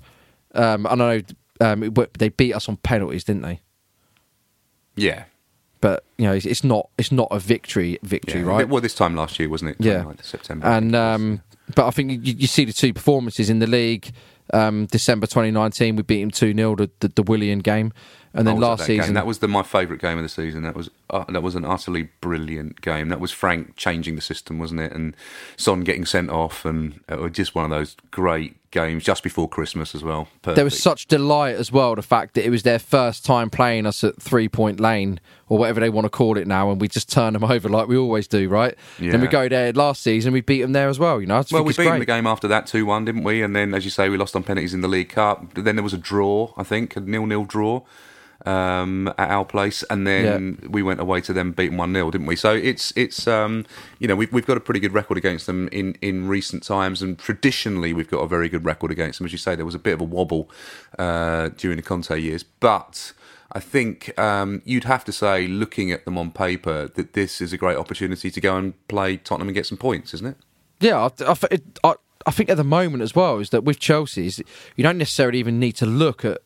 Um, 0.54 0.86
I 0.86 0.94
know 0.96 1.20
um, 1.60 1.82
it- 1.84 2.14
they 2.18 2.28
beat 2.28 2.54
us 2.54 2.68
on 2.68 2.76
penalties, 2.78 3.24
didn't 3.24 3.42
they? 3.42 3.60
Yeah. 4.96 5.24
But 5.80 6.04
you 6.16 6.26
know, 6.26 6.32
it's, 6.32 6.46
it's 6.46 6.62
not 6.62 6.88
it's 6.98 7.10
not 7.10 7.28
a 7.30 7.38
victory 7.40 7.98
victory, 8.02 8.40
Yeah. 8.42 8.46
right? 8.46 8.68
Well, 8.68 8.80
this 8.80 8.94
time 8.94 9.16
last 9.16 9.38
year, 9.38 9.48
wasn't 9.48 9.72
it? 9.72 9.76
Yeah, 9.80 10.04
September. 10.22 10.66
And 10.66 10.94
um, 10.94 11.42
but 11.74 11.86
I 11.86 11.90
think 11.90 12.24
you, 12.24 12.34
you 12.38 12.46
see 12.46 12.64
the 12.64 12.72
two 12.72 12.92
performances 12.92 13.50
in 13.50 13.58
the 13.58 13.66
league. 13.66 14.12
Um, 14.52 14.86
December 14.86 15.26
2019, 15.26 15.96
we 15.96 16.02
beat 16.02 16.20
him 16.20 16.30
two 16.30 16.54
0 16.54 16.76
the, 16.76 16.90
the 17.00 17.08
the 17.08 17.22
Willian 17.22 17.60
game, 17.60 17.92
and 18.34 18.46
then 18.46 18.56
I 18.56 18.58
was 18.58 18.62
at 18.62 18.68
last 18.68 18.78
that 18.80 18.86
game. 18.88 19.00
season 19.00 19.14
that 19.14 19.26
was 19.26 19.38
the, 19.38 19.48
my 19.48 19.62
favourite 19.62 20.00
game 20.00 20.18
of 20.18 20.22
the 20.22 20.28
season. 20.28 20.62
That 20.62 20.76
was 20.76 20.90
uh, 21.10 21.24
that 21.28 21.42
was 21.42 21.54
an 21.54 21.64
utterly 21.64 22.10
brilliant 22.20 22.80
game. 22.80 23.08
That 23.08 23.20
was 23.20 23.32
Frank 23.32 23.76
changing 23.76 24.14
the 24.14 24.20
system, 24.20 24.58
wasn't 24.58 24.80
it? 24.80 24.92
And 24.92 25.16
Son 25.56 25.80
getting 25.82 26.04
sent 26.04 26.30
off, 26.30 26.64
and 26.64 27.00
just 27.32 27.54
one 27.54 27.64
of 27.64 27.70
those 27.70 27.96
great 28.10 28.56
games 28.72 29.04
just 29.04 29.22
before 29.22 29.48
Christmas 29.48 29.94
as 29.94 30.02
well. 30.02 30.26
Perfect. 30.42 30.56
there 30.56 30.64
was 30.64 30.80
such 30.82 31.06
delight 31.06 31.54
as 31.54 31.70
well. 31.70 31.94
The 31.94 32.02
fact 32.02 32.34
that 32.34 32.44
it 32.44 32.50
was 32.50 32.64
their 32.64 32.78
first 32.80 33.24
time 33.24 33.48
playing 33.50 33.86
us 33.86 34.02
at 34.02 34.20
Three 34.20 34.48
Point 34.48 34.80
Lane 34.80 35.20
or 35.48 35.58
whatever 35.58 35.78
they 35.80 35.90
want 35.90 36.06
to 36.06 36.10
call 36.10 36.36
it 36.38 36.46
now, 36.46 36.70
and 36.70 36.80
we 36.80 36.88
just 36.88 37.10
turn 37.10 37.34
them 37.34 37.44
over 37.54 37.68
like 37.68 37.86
we 37.86 37.96
always 37.96 38.26
do, 38.26 38.48
right? 38.48 38.74
Then 38.98 39.20
we 39.20 39.28
go 39.28 39.48
there 39.48 39.72
last 39.72 40.02
season, 40.02 40.32
we 40.32 40.40
beat 40.40 40.62
them 40.62 40.72
there 40.72 40.88
as 40.88 40.98
well. 40.98 41.20
You 41.20 41.26
know, 41.28 41.44
Well, 41.52 41.62
we 41.62 41.72
beat 41.72 41.76
them 41.76 41.86
great. 41.90 41.98
the 42.00 42.06
game 42.06 42.26
after 42.26 42.48
that 42.48 42.66
2 42.66 42.84
1, 42.86 43.04
didn't 43.04 43.22
we? 43.24 43.42
And 43.42 43.54
then, 43.54 43.74
as 43.74 43.84
you 43.84 43.90
say, 43.90 44.08
we 44.08 44.16
lost 44.16 44.34
on 44.34 44.42
penalties 44.42 44.74
in 44.74 44.80
the 44.80 44.88
League 44.88 45.10
Cup. 45.10 45.54
Then 45.54 45.76
there 45.76 45.82
was 45.84 45.92
a 45.94 45.98
draw, 45.98 46.52
I 46.56 46.62
think, 46.64 46.96
a 46.96 47.00
nil 47.00 47.26
nil 47.26 47.44
draw. 47.44 47.82
Um, 48.46 49.08
at 49.18 49.30
our 49.30 49.44
place, 49.44 49.82
and 49.90 50.06
then 50.06 50.58
we 50.68 50.82
went 50.82 51.00
away 51.00 51.20
to 51.22 51.32
them 51.32 51.52
beating 51.52 51.76
one 51.76 51.92
0 51.92 52.10
didn't 52.10 52.26
we? 52.26 52.36
So 52.36 52.52
it's 52.54 52.92
it's 52.96 53.26
um, 53.26 53.66
you 53.98 54.08
know 54.08 54.16
we've 54.16 54.32
we've 54.32 54.46
got 54.46 54.56
a 54.56 54.60
pretty 54.60 54.80
good 54.80 54.92
record 54.92 55.18
against 55.18 55.46
them 55.46 55.68
in, 55.72 55.96
in 56.00 56.28
recent 56.28 56.62
times, 56.62 57.02
and 57.02 57.18
traditionally 57.18 57.92
we've 57.92 58.10
got 58.10 58.20
a 58.20 58.26
very 58.26 58.48
good 58.48 58.64
record 58.64 58.90
against 58.90 59.18
them. 59.18 59.26
As 59.26 59.32
you 59.32 59.38
say, 59.38 59.54
there 59.54 59.66
was 59.66 59.74
a 59.74 59.80
bit 59.80 59.94
of 59.94 60.00
a 60.00 60.04
wobble 60.04 60.50
uh, 60.98 61.50
during 61.56 61.76
the 61.76 61.82
Conte 61.82 62.18
years, 62.18 62.42
but. 62.42 63.12
I 63.54 63.60
think 63.60 64.18
um, 64.18 64.62
you'd 64.64 64.84
have 64.84 65.04
to 65.04 65.12
say, 65.12 65.46
looking 65.46 65.92
at 65.92 66.06
them 66.06 66.16
on 66.16 66.30
paper, 66.30 66.88
that 66.94 67.12
this 67.12 67.42
is 67.42 67.52
a 67.52 67.58
great 67.58 67.76
opportunity 67.76 68.30
to 68.30 68.40
go 68.40 68.56
and 68.56 68.88
play 68.88 69.18
Tottenham 69.18 69.48
and 69.48 69.54
get 69.54 69.66
some 69.66 69.76
points, 69.76 70.14
isn't 70.14 70.26
it? 70.26 70.36
Yeah, 70.80 71.10
I, 71.20 71.24
I, 71.26 71.36
I, 71.84 71.94
I 72.26 72.30
think 72.30 72.48
at 72.48 72.56
the 72.56 72.64
moment 72.64 73.02
as 73.02 73.14
well 73.14 73.40
is 73.40 73.50
that 73.50 73.62
with 73.62 73.78
Chelsea, 73.78 74.30
you 74.74 74.82
don't 74.82 74.96
necessarily 74.96 75.38
even 75.38 75.60
need 75.60 75.72
to 75.72 75.84
look 75.84 76.24
at 76.24 76.40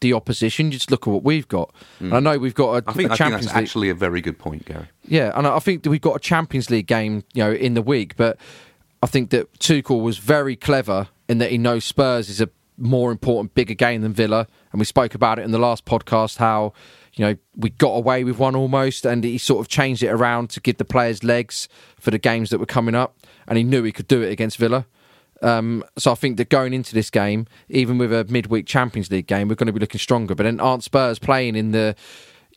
the 0.00 0.12
opposition. 0.12 0.70
Just 0.70 0.90
look 0.90 1.06
at 1.06 1.10
what 1.10 1.24
we've 1.24 1.48
got. 1.48 1.74
And 2.00 2.14
I 2.14 2.18
mm. 2.18 2.22
know 2.22 2.38
we've 2.38 2.54
got 2.54 2.84
a, 2.84 2.90
I 2.90 2.92
think, 2.92 3.10
a 3.10 3.12
I 3.12 3.16
think 3.16 3.30
that's 3.32 3.46
League. 3.46 3.56
actually 3.56 3.90
a 3.90 3.94
very 3.94 4.20
good 4.20 4.38
point, 4.38 4.64
Garry. 4.64 4.88
Yeah, 5.06 5.32
and 5.34 5.46
I 5.46 5.58
think 5.58 5.82
that 5.82 5.90
we've 5.90 6.00
got 6.00 6.16
a 6.16 6.20
Champions 6.20 6.70
League 6.70 6.86
game, 6.86 7.24
you 7.34 7.44
know, 7.44 7.52
in 7.52 7.74
the 7.74 7.82
week. 7.82 8.16
But 8.16 8.38
I 9.02 9.06
think 9.06 9.30
that 9.30 9.52
Tuchel 9.58 10.02
was 10.02 10.18
very 10.18 10.56
clever 10.56 11.08
in 11.28 11.38
that 11.38 11.50
he 11.50 11.58
knows 11.58 11.84
Spurs 11.84 12.28
is 12.28 12.40
a 12.40 12.48
more 12.78 13.10
important, 13.10 13.54
bigger 13.54 13.74
game 13.74 14.02
than 14.02 14.12
Villa, 14.12 14.46
and 14.72 14.78
we 14.78 14.84
spoke 14.84 15.14
about 15.14 15.38
it 15.38 15.42
in 15.42 15.50
the 15.50 15.58
last 15.58 15.84
podcast 15.84 16.36
how 16.36 16.72
you 17.14 17.24
know 17.24 17.36
we 17.56 17.70
got 17.70 17.90
away 17.90 18.24
with 18.24 18.38
one 18.38 18.54
almost, 18.54 19.04
and 19.04 19.24
he 19.24 19.38
sort 19.38 19.60
of 19.60 19.68
changed 19.68 20.02
it 20.02 20.08
around 20.08 20.50
to 20.50 20.60
give 20.60 20.76
the 20.76 20.84
players 20.84 21.24
legs 21.24 21.68
for 21.98 22.10
the 22.10 22.18
games 22.18 22.50
that 22.50 22.58
were 22.58 22.66
coming 22.66 22.94
up, 22.94 23.18
and 23.46 23.58
he 23.58 23.64
knew 23.64 23.82
he 23.82 23.92
could 23.92 24.08
do 24.08 24.22
it 24.22 24.30
against 24.30 24.56
Villa. 24.56 24.86
Um, 25.42 25.84
so 25.96 26.12
I 26.12 26.14
think 26.14 26.36
that 26.38 26.48
going 26.48 26.72
into 26.74 26.94
this 26.94 27.10
game, 27.10 27.46
even 27.68 27.96
with 27.98 28.12
a 28.12 28.24
midweek 28.28 28.66
Champions 28.66 29.10
League 29.10 29.26
game, 29.26 29.48
we're 29.48 29.54
going 29.54 29.66
to 29.68 29.72
be 29.72 29.80
looking 29.80 29.98
stronger. 30.00 30.34
But 30.34 30.44
then 30.44 30.58
aren't 30.60 30.82
Spurs 30.84 31.18
playing 31.18 31.54
in 31.56 31.70
the 31.72 31.94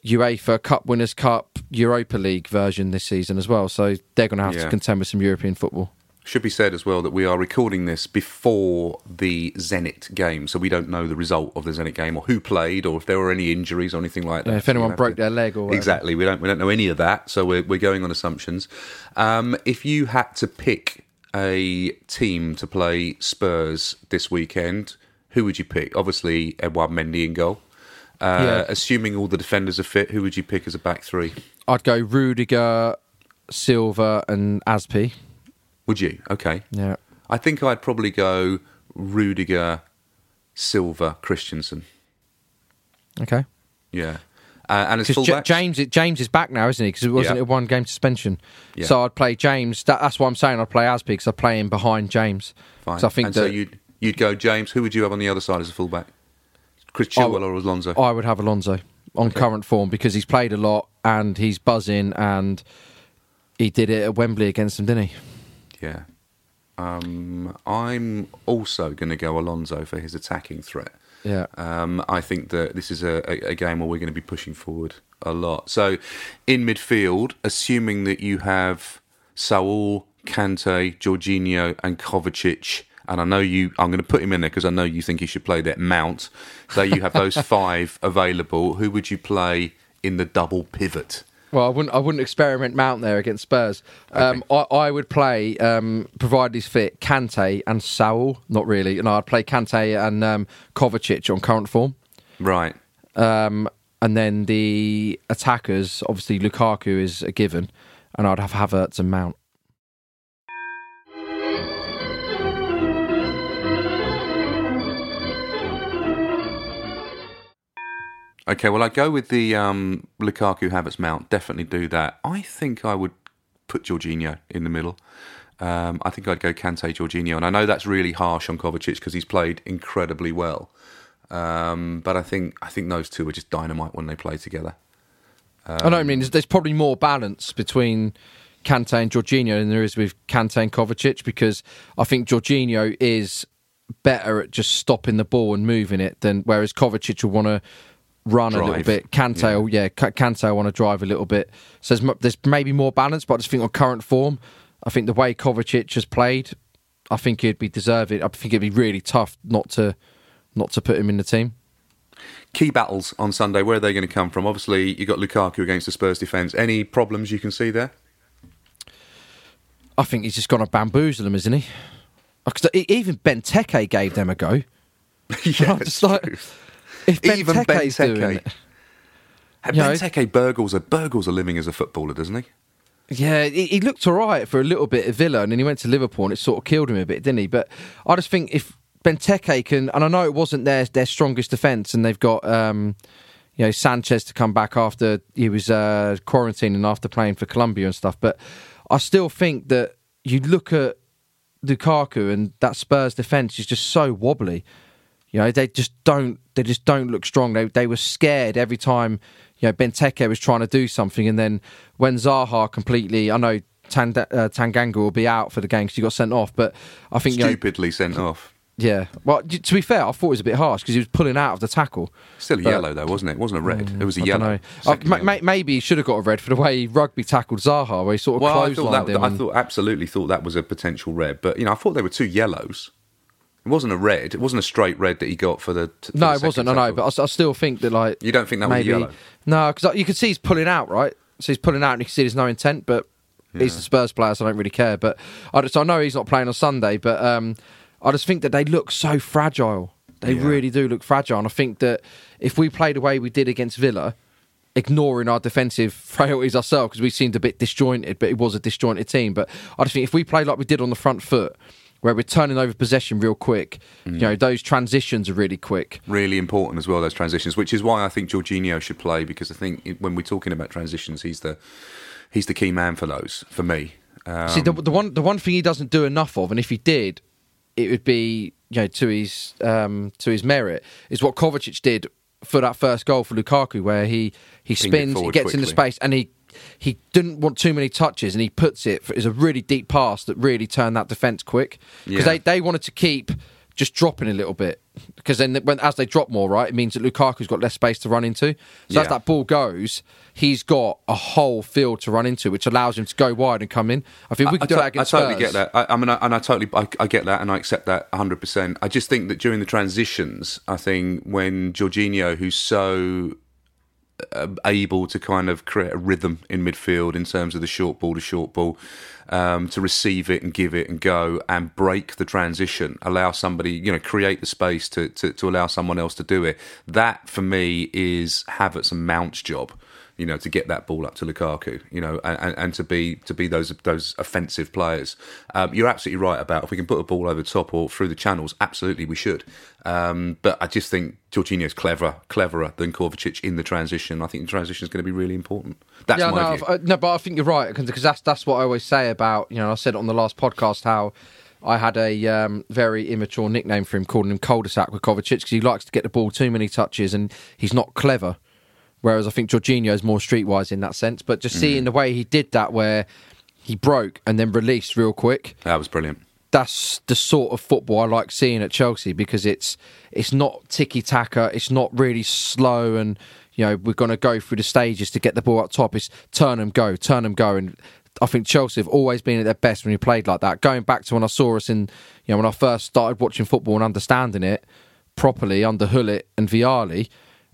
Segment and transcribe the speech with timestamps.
[0.06, 3.70] UEFA Cup Winners' Cup Europa League version this season as well?
[3.70, 4.64] So they're going to have Yeah.
[4.64, 5.92] to contend with some European football.
[6.24, 10.60] Should be said as well that we are recording this before the Zenit game, so
[10.60, 13.18] we don't know the result of the Zenit game or who played or if there
[13.18, 14.52] were any injuries or anything like that.
[14.52, 15.78] Yeah, if anyone broke to- their leg or whatever.
[15.78, 18.68] exactly, we don't we don't know any of that, so we're we're going on assumptions.
[19.16, 21.01] Um, if you had to pick
[21.36, 24.96] a team to play Spurs this weekend,
[25.30, 25.96] who would you pick?
[25.96, 27.62] Obviously, Edouard Mendy in goal.
[28.20, 28.66] Uh, Yeah.
[28.70, 31.34] Assuming all the defenders are fit, who would you pick as a back three?
[31.68, 32.96] I'd go Rudiger,
[33.50, 35.14] Silva, and Azpi.
[35.88, 36.22] Would you?
[36.30, 36.64] Okay.
[36.72, 36.98] Yeah.
[37.30, 38.60] I think I'd probably go
[38.94, 39.82] Rudiger,
[40.54, 41.84] Silva, Christensen.
[43.22, 43.46] Okay.
[43.92, 44.18] Yeah.
[44.72, 46.88] Uh, and Because fullbacks, James, James is back now, isn't he?
[46.90, 47.42] Because it wasn't Yeah.
[47.42, 48.40] a one game suspension.
[48.76, 48.86] Yeah.
[48.86, 49.84] So I'd play James.
[49.84, 52.54] That, that's why I'm saying I'd play Azpi because I play him behind James.
[52.86, 53.00] fine.
[53.00, 54.72] So I think and that so you'd you'd go James.
[54.72, 56.08] Who would you have on the other side as a fullback?
[56.94, 57.94] Chris Chilwell would- or Alonso?
[58.02, 58.80] I would have Alonso
[59.16, 62.64] on current form because he's played a lot and he's buzzing and
[63.58, 65.14] he did it at Wembley against them, didn't he?
[65.82, 66.04] Yeah.
[66.78, 70.94] Um, I'm also going to go Alonso for his attacking threat.
[71.24, 71.48] Yeah.
[71.56, 74.22] Um, I think that this is a, a, a game where we're going to be
[74.22, 75.70] pushing forward a lot.
[75.70, 75.98] So,
[76.48, 79.02] in midfield, assuming that you have
[79.36, 84.42] Saul, Kante, Jorginho, and Kovacic, and I know you, I'm going to put him in
[84.42, 86.30] there because I know you think he should play that Mount.
[86.70, 88.76] So you have those five available.
[88.76, 91.24] Who would you play in the double pivot?
[91.52, 91.94] Well, I wouldn't.
[91.94, 93.84] I wouldn't experiment Mount there against Spurs.
[94.14, 98.40] Um, I, I would play, um, provided he's fit, Kante and Saul.
[98.48, 99.02] Not really.
[99.02, 101.96] No, I'd play Kante and um, Kovacic on current form.
[102.40, 102.76] Right.
[103.16, 103.68] Um,
[104.02, 107.70] and then the attackers, obviously Lukaku is a given,
[108.16, 109.36] and I'd have Havertz and Mount.
[118.52, 121.30] Okay, well, I'd go with the um, Lukaku Havertz Mount.
[121.30, 122.20] Definitely do that.
[122.26, 123.12] I think I would
[123.70, 124.98] put Jorginho in the middle.
[125.62, 128.96] Um, I think I'd go Kante Jorginho, and I know that's really harsh on Kovacic
[128.96, 130.70] because he's played incredibly well.
[131.30, 134.76] Um, but I think I think those two are just dynamite when they play together.
[135.66, 135.98] I know.
[135.98, 138.14] I mean, there's, there's probably more balance between
[138.66, 141.64] Kante and Jorginho than there is with Kante and Kovacic because
[141.98, 143.46] I think Jorginho is
[144.04, 147.62] better at just stopping the ball and moving it than whereas Kovacic will want to
[148.26, 149.12] run a little bit.
[149.12, 149.88] Kante, Yeah.
[149.88, 151.50] yeah, will want to drive a little bit.
[151.82, 154.40] So there's, there's maybe more balance, but I just think on current form,
[154.84, 156.52] I think the way Kovacic has played,
[157.10, 158.24] I think he'd be deserving.
[158.24, 159.96] I think it'd be really tough not to
[160.56, 161.56] not to put him in the team.
[162.54, 163.62] Key battles on Sunday.
[163.62, 164.46] Where are they going to come from?
[164.46, 166.54] Obviously, you got Lukaku against the Spurs defence.
[166.54, 167.92] Any problems you can see there?
[169.98, 171.66] I think he's just going to bamboozle them, isn't he?
[172.74, 174.64] even Benteke gave them a go.
[175.44, 176.38] yeah, Just like,
[177.12, 178.48] if Even doing it,
[179.64, 182.44] And You know- Benteke Burgles a Burgles a living as a footballer, doesn't he?
[183.10, 185.66] yeah, he, he looked all right for a little bit at Villa, and then he
[185.66, 187.48] went to Liverpool, and it sort of killed him a bit, didn't he?
[187.48, 187.68] But
[188.08, 191.94] I just think if Benteke can, and I know it wasn't their their strongest defence,
[191.94, 192.96] and they've got um,
[193.56, 197.86] you know Sanchez to come back after he was uh, quarantining after playing for Colombia
[197.86, 198.38] and stuff, but
[198.90, 200.98] I still think that you look at
[201.66, 204.64] Lukaku and that Spurs defence is just so wobbly.
[205.32, 207.54] You know, they just don't they just don't look strong.
[207.54, 209.20] They they were scared every time,
[209.60, 211.62] you know, Benteke was trying to do something and then
[211.98, 213.60] when Zaha completely I know
[213.90, 216.74] Tand- uh, Tanganga will be out for the game because he got sent off, but
[217.12, 218.54] I think you know, Stupidly sent off.
[218.78, 219.08] yeah.
[219.26, 221.36] Well, to be fair, I thought it was a bit harsh because he was pulling
[221.36, 222.14] out of the tackle.
[222.38, 223.34] Still a But- yellow though, wasn't it?
[223.34, 223.90] It wasn't a red.
[224.00, 224.60] it was a yellow.
[224.86, 225.40] Uh, yellow.
[225.42, 228.14] maybe he should have got a red for the way he rugby tackled Zaha, where
[228.14, 229.24] he sort of Well, I thought that him.
[229.24, 232.04] I thought absolutely thought that was a potential red, but you know I thought there
[232.04, 232.92] were two yellows.
[233.66, 234.34] It wasn't a red.
[234.34, 235.92] It wasn't a straight red that he got for the.
[236.02, 236.70] For no, the it wasn't.
[236.70, 239.12] I know, but I, still think that like You don't think that was maybe yellow?
[239.46, 241.14] no, because you can see he's pulling out, right?
[241.40, 242.86] So he's pulling out, and you can see there's no intent.
[242.88, 243.08] But
[243.58, 244.98] he's the Spurs player, so I don't really care.
[244.98, 245.18] But
[245.54, 247.56] I just I know he's not playing on Sunday, but um,
[248.02, 249.94] I just think that they look so fragile.
[250.22, 250.44] They Yeah.
[250.48, 252.02] really do look fragile, and I think that
[252.40, 254.16] if we played the way we did against Villa.
[254.74, 258.60] Ignoring our defensive frailties ourselves because we seemed a bit disjointed, but it was a
[258.60, 259.34] disjointed team.
[259.34, 261.58] But I just think if we play like we did on the front foot,
[262.02, 264.14] where we're turning over possession real quick, Mm.
[264.14, 266.00] you know, those transitions are really quick.
[266.08, 269.50] really important as well those transitions, which is why I think Jorginho should play because
[269.52, 271.58] I think when we're talking about transitions, he's the
[272.32, 273.94] he's the key man for those for me.
[274.26, 276.70] Um, See, the, the one the one thing he doesn't do enough of, and if
[276.70, 277.22] he did,
[277.78, 282.08] it would be you know to his um, to his merit is what Kovacic did
[282.44, 285.98] for that first goal for Lukaku, where he he spins, he gets in the space,
[286.00, 286.30] and he
[286.78, 289.88] he didn't want too many touches, and he puts it for, is a really deep
[289.88, 292.32] pass that really turned that defence quick because Yeah.
[292.34, 293.32] they they wanted to keep
[293.74, 294.82] just dropping a little bit
[295.16, 297.98] because then when as they drop more, right, it means that Lukaku's got less space
[298.00, 298.54] to run into.
[298.90, 300.04] So as that ball goes,
[300.34, 303.72] he's got a whole field to run into, which allows him to go wide and
[303.72, 304.04] come in.
[304.30, 305.54] I think we I, could do to- that against I totally Spurs.
[305.54, 305.90] get that.
[305.90, 308.08] I, I mean, I, and I totally, I, I get that, and I accept that
[308.12, 308.42] 100.
[308.42, 313.38] percent I just think that during the transitions, I think when Jorginho, who's so
[314.66, 318.16] able to kind of create a rhythm in midfield in terms of the short ball
[318.16, 318.78] to short ball,
[319.30, 323.72] um, to receive it and give it and go and break the transition, allow somebody,
[323.72, 326.58] you know, create the space to, to, to allow someone else to do it.
[326.88, 329.72] That for me is Havertz and Mount's job.
[330.22, 333.16] You know, to get that ball up to Lukaku, you know, and, and, to be
[333.26, 335.16] to be those those offensive players.
[335.56, 337.90] Um, you're absolutely right about if we can put a ball over the top or
[337.90, 339.44] through the channels, absolutely we should.
[339.84, 344.22] Um, but I just think Jorginho's clever, cleverer than Kovacic in the transition.
[344.22, 345.82] I think the transition is going to be really important.
[346.06, 346.66] That's yeah, my no, view.
[346.68, 349.48] I- no, but I think you're right because that's that's what I always say about
[349.50, 351.14] you know I said it on the last podcast how
[351.64, 355.50] I had a um, very immature nickname for him, calling him cul-de-sac with Kovacic because
[355.50, 358.38] he likes to get the ball too many touches and he's not clever.
[359.02, 361.22] Whereas I think Jorginho is more streetwise in that sense.
[361.22, 361.60] But just Mm.
[361.60, 363.06] seeing the way he did that, where
[363.64, 366.22] he broke and then released real quick, that was brilliant.
[366.52, 369.78] that's the sort of football I like seeing at Chelsea because it's
[370.12, 373.18] it's not ticky taka, it's not really slow, and
[373.54, 375.96] you know we're going to go through the stages to get the ball up top.
[375.96, 377.76] It's turn and go, turn and go, and
[378.22, 380.60] I think Chelsea have always been at their best when you played like that.
[380.62, 381.82] Going back to when I saw us in,
[382.26, 384.66] you know, when I first started watching football and understanding it
[385.16, 387.08] properly under Gullit and Vialli.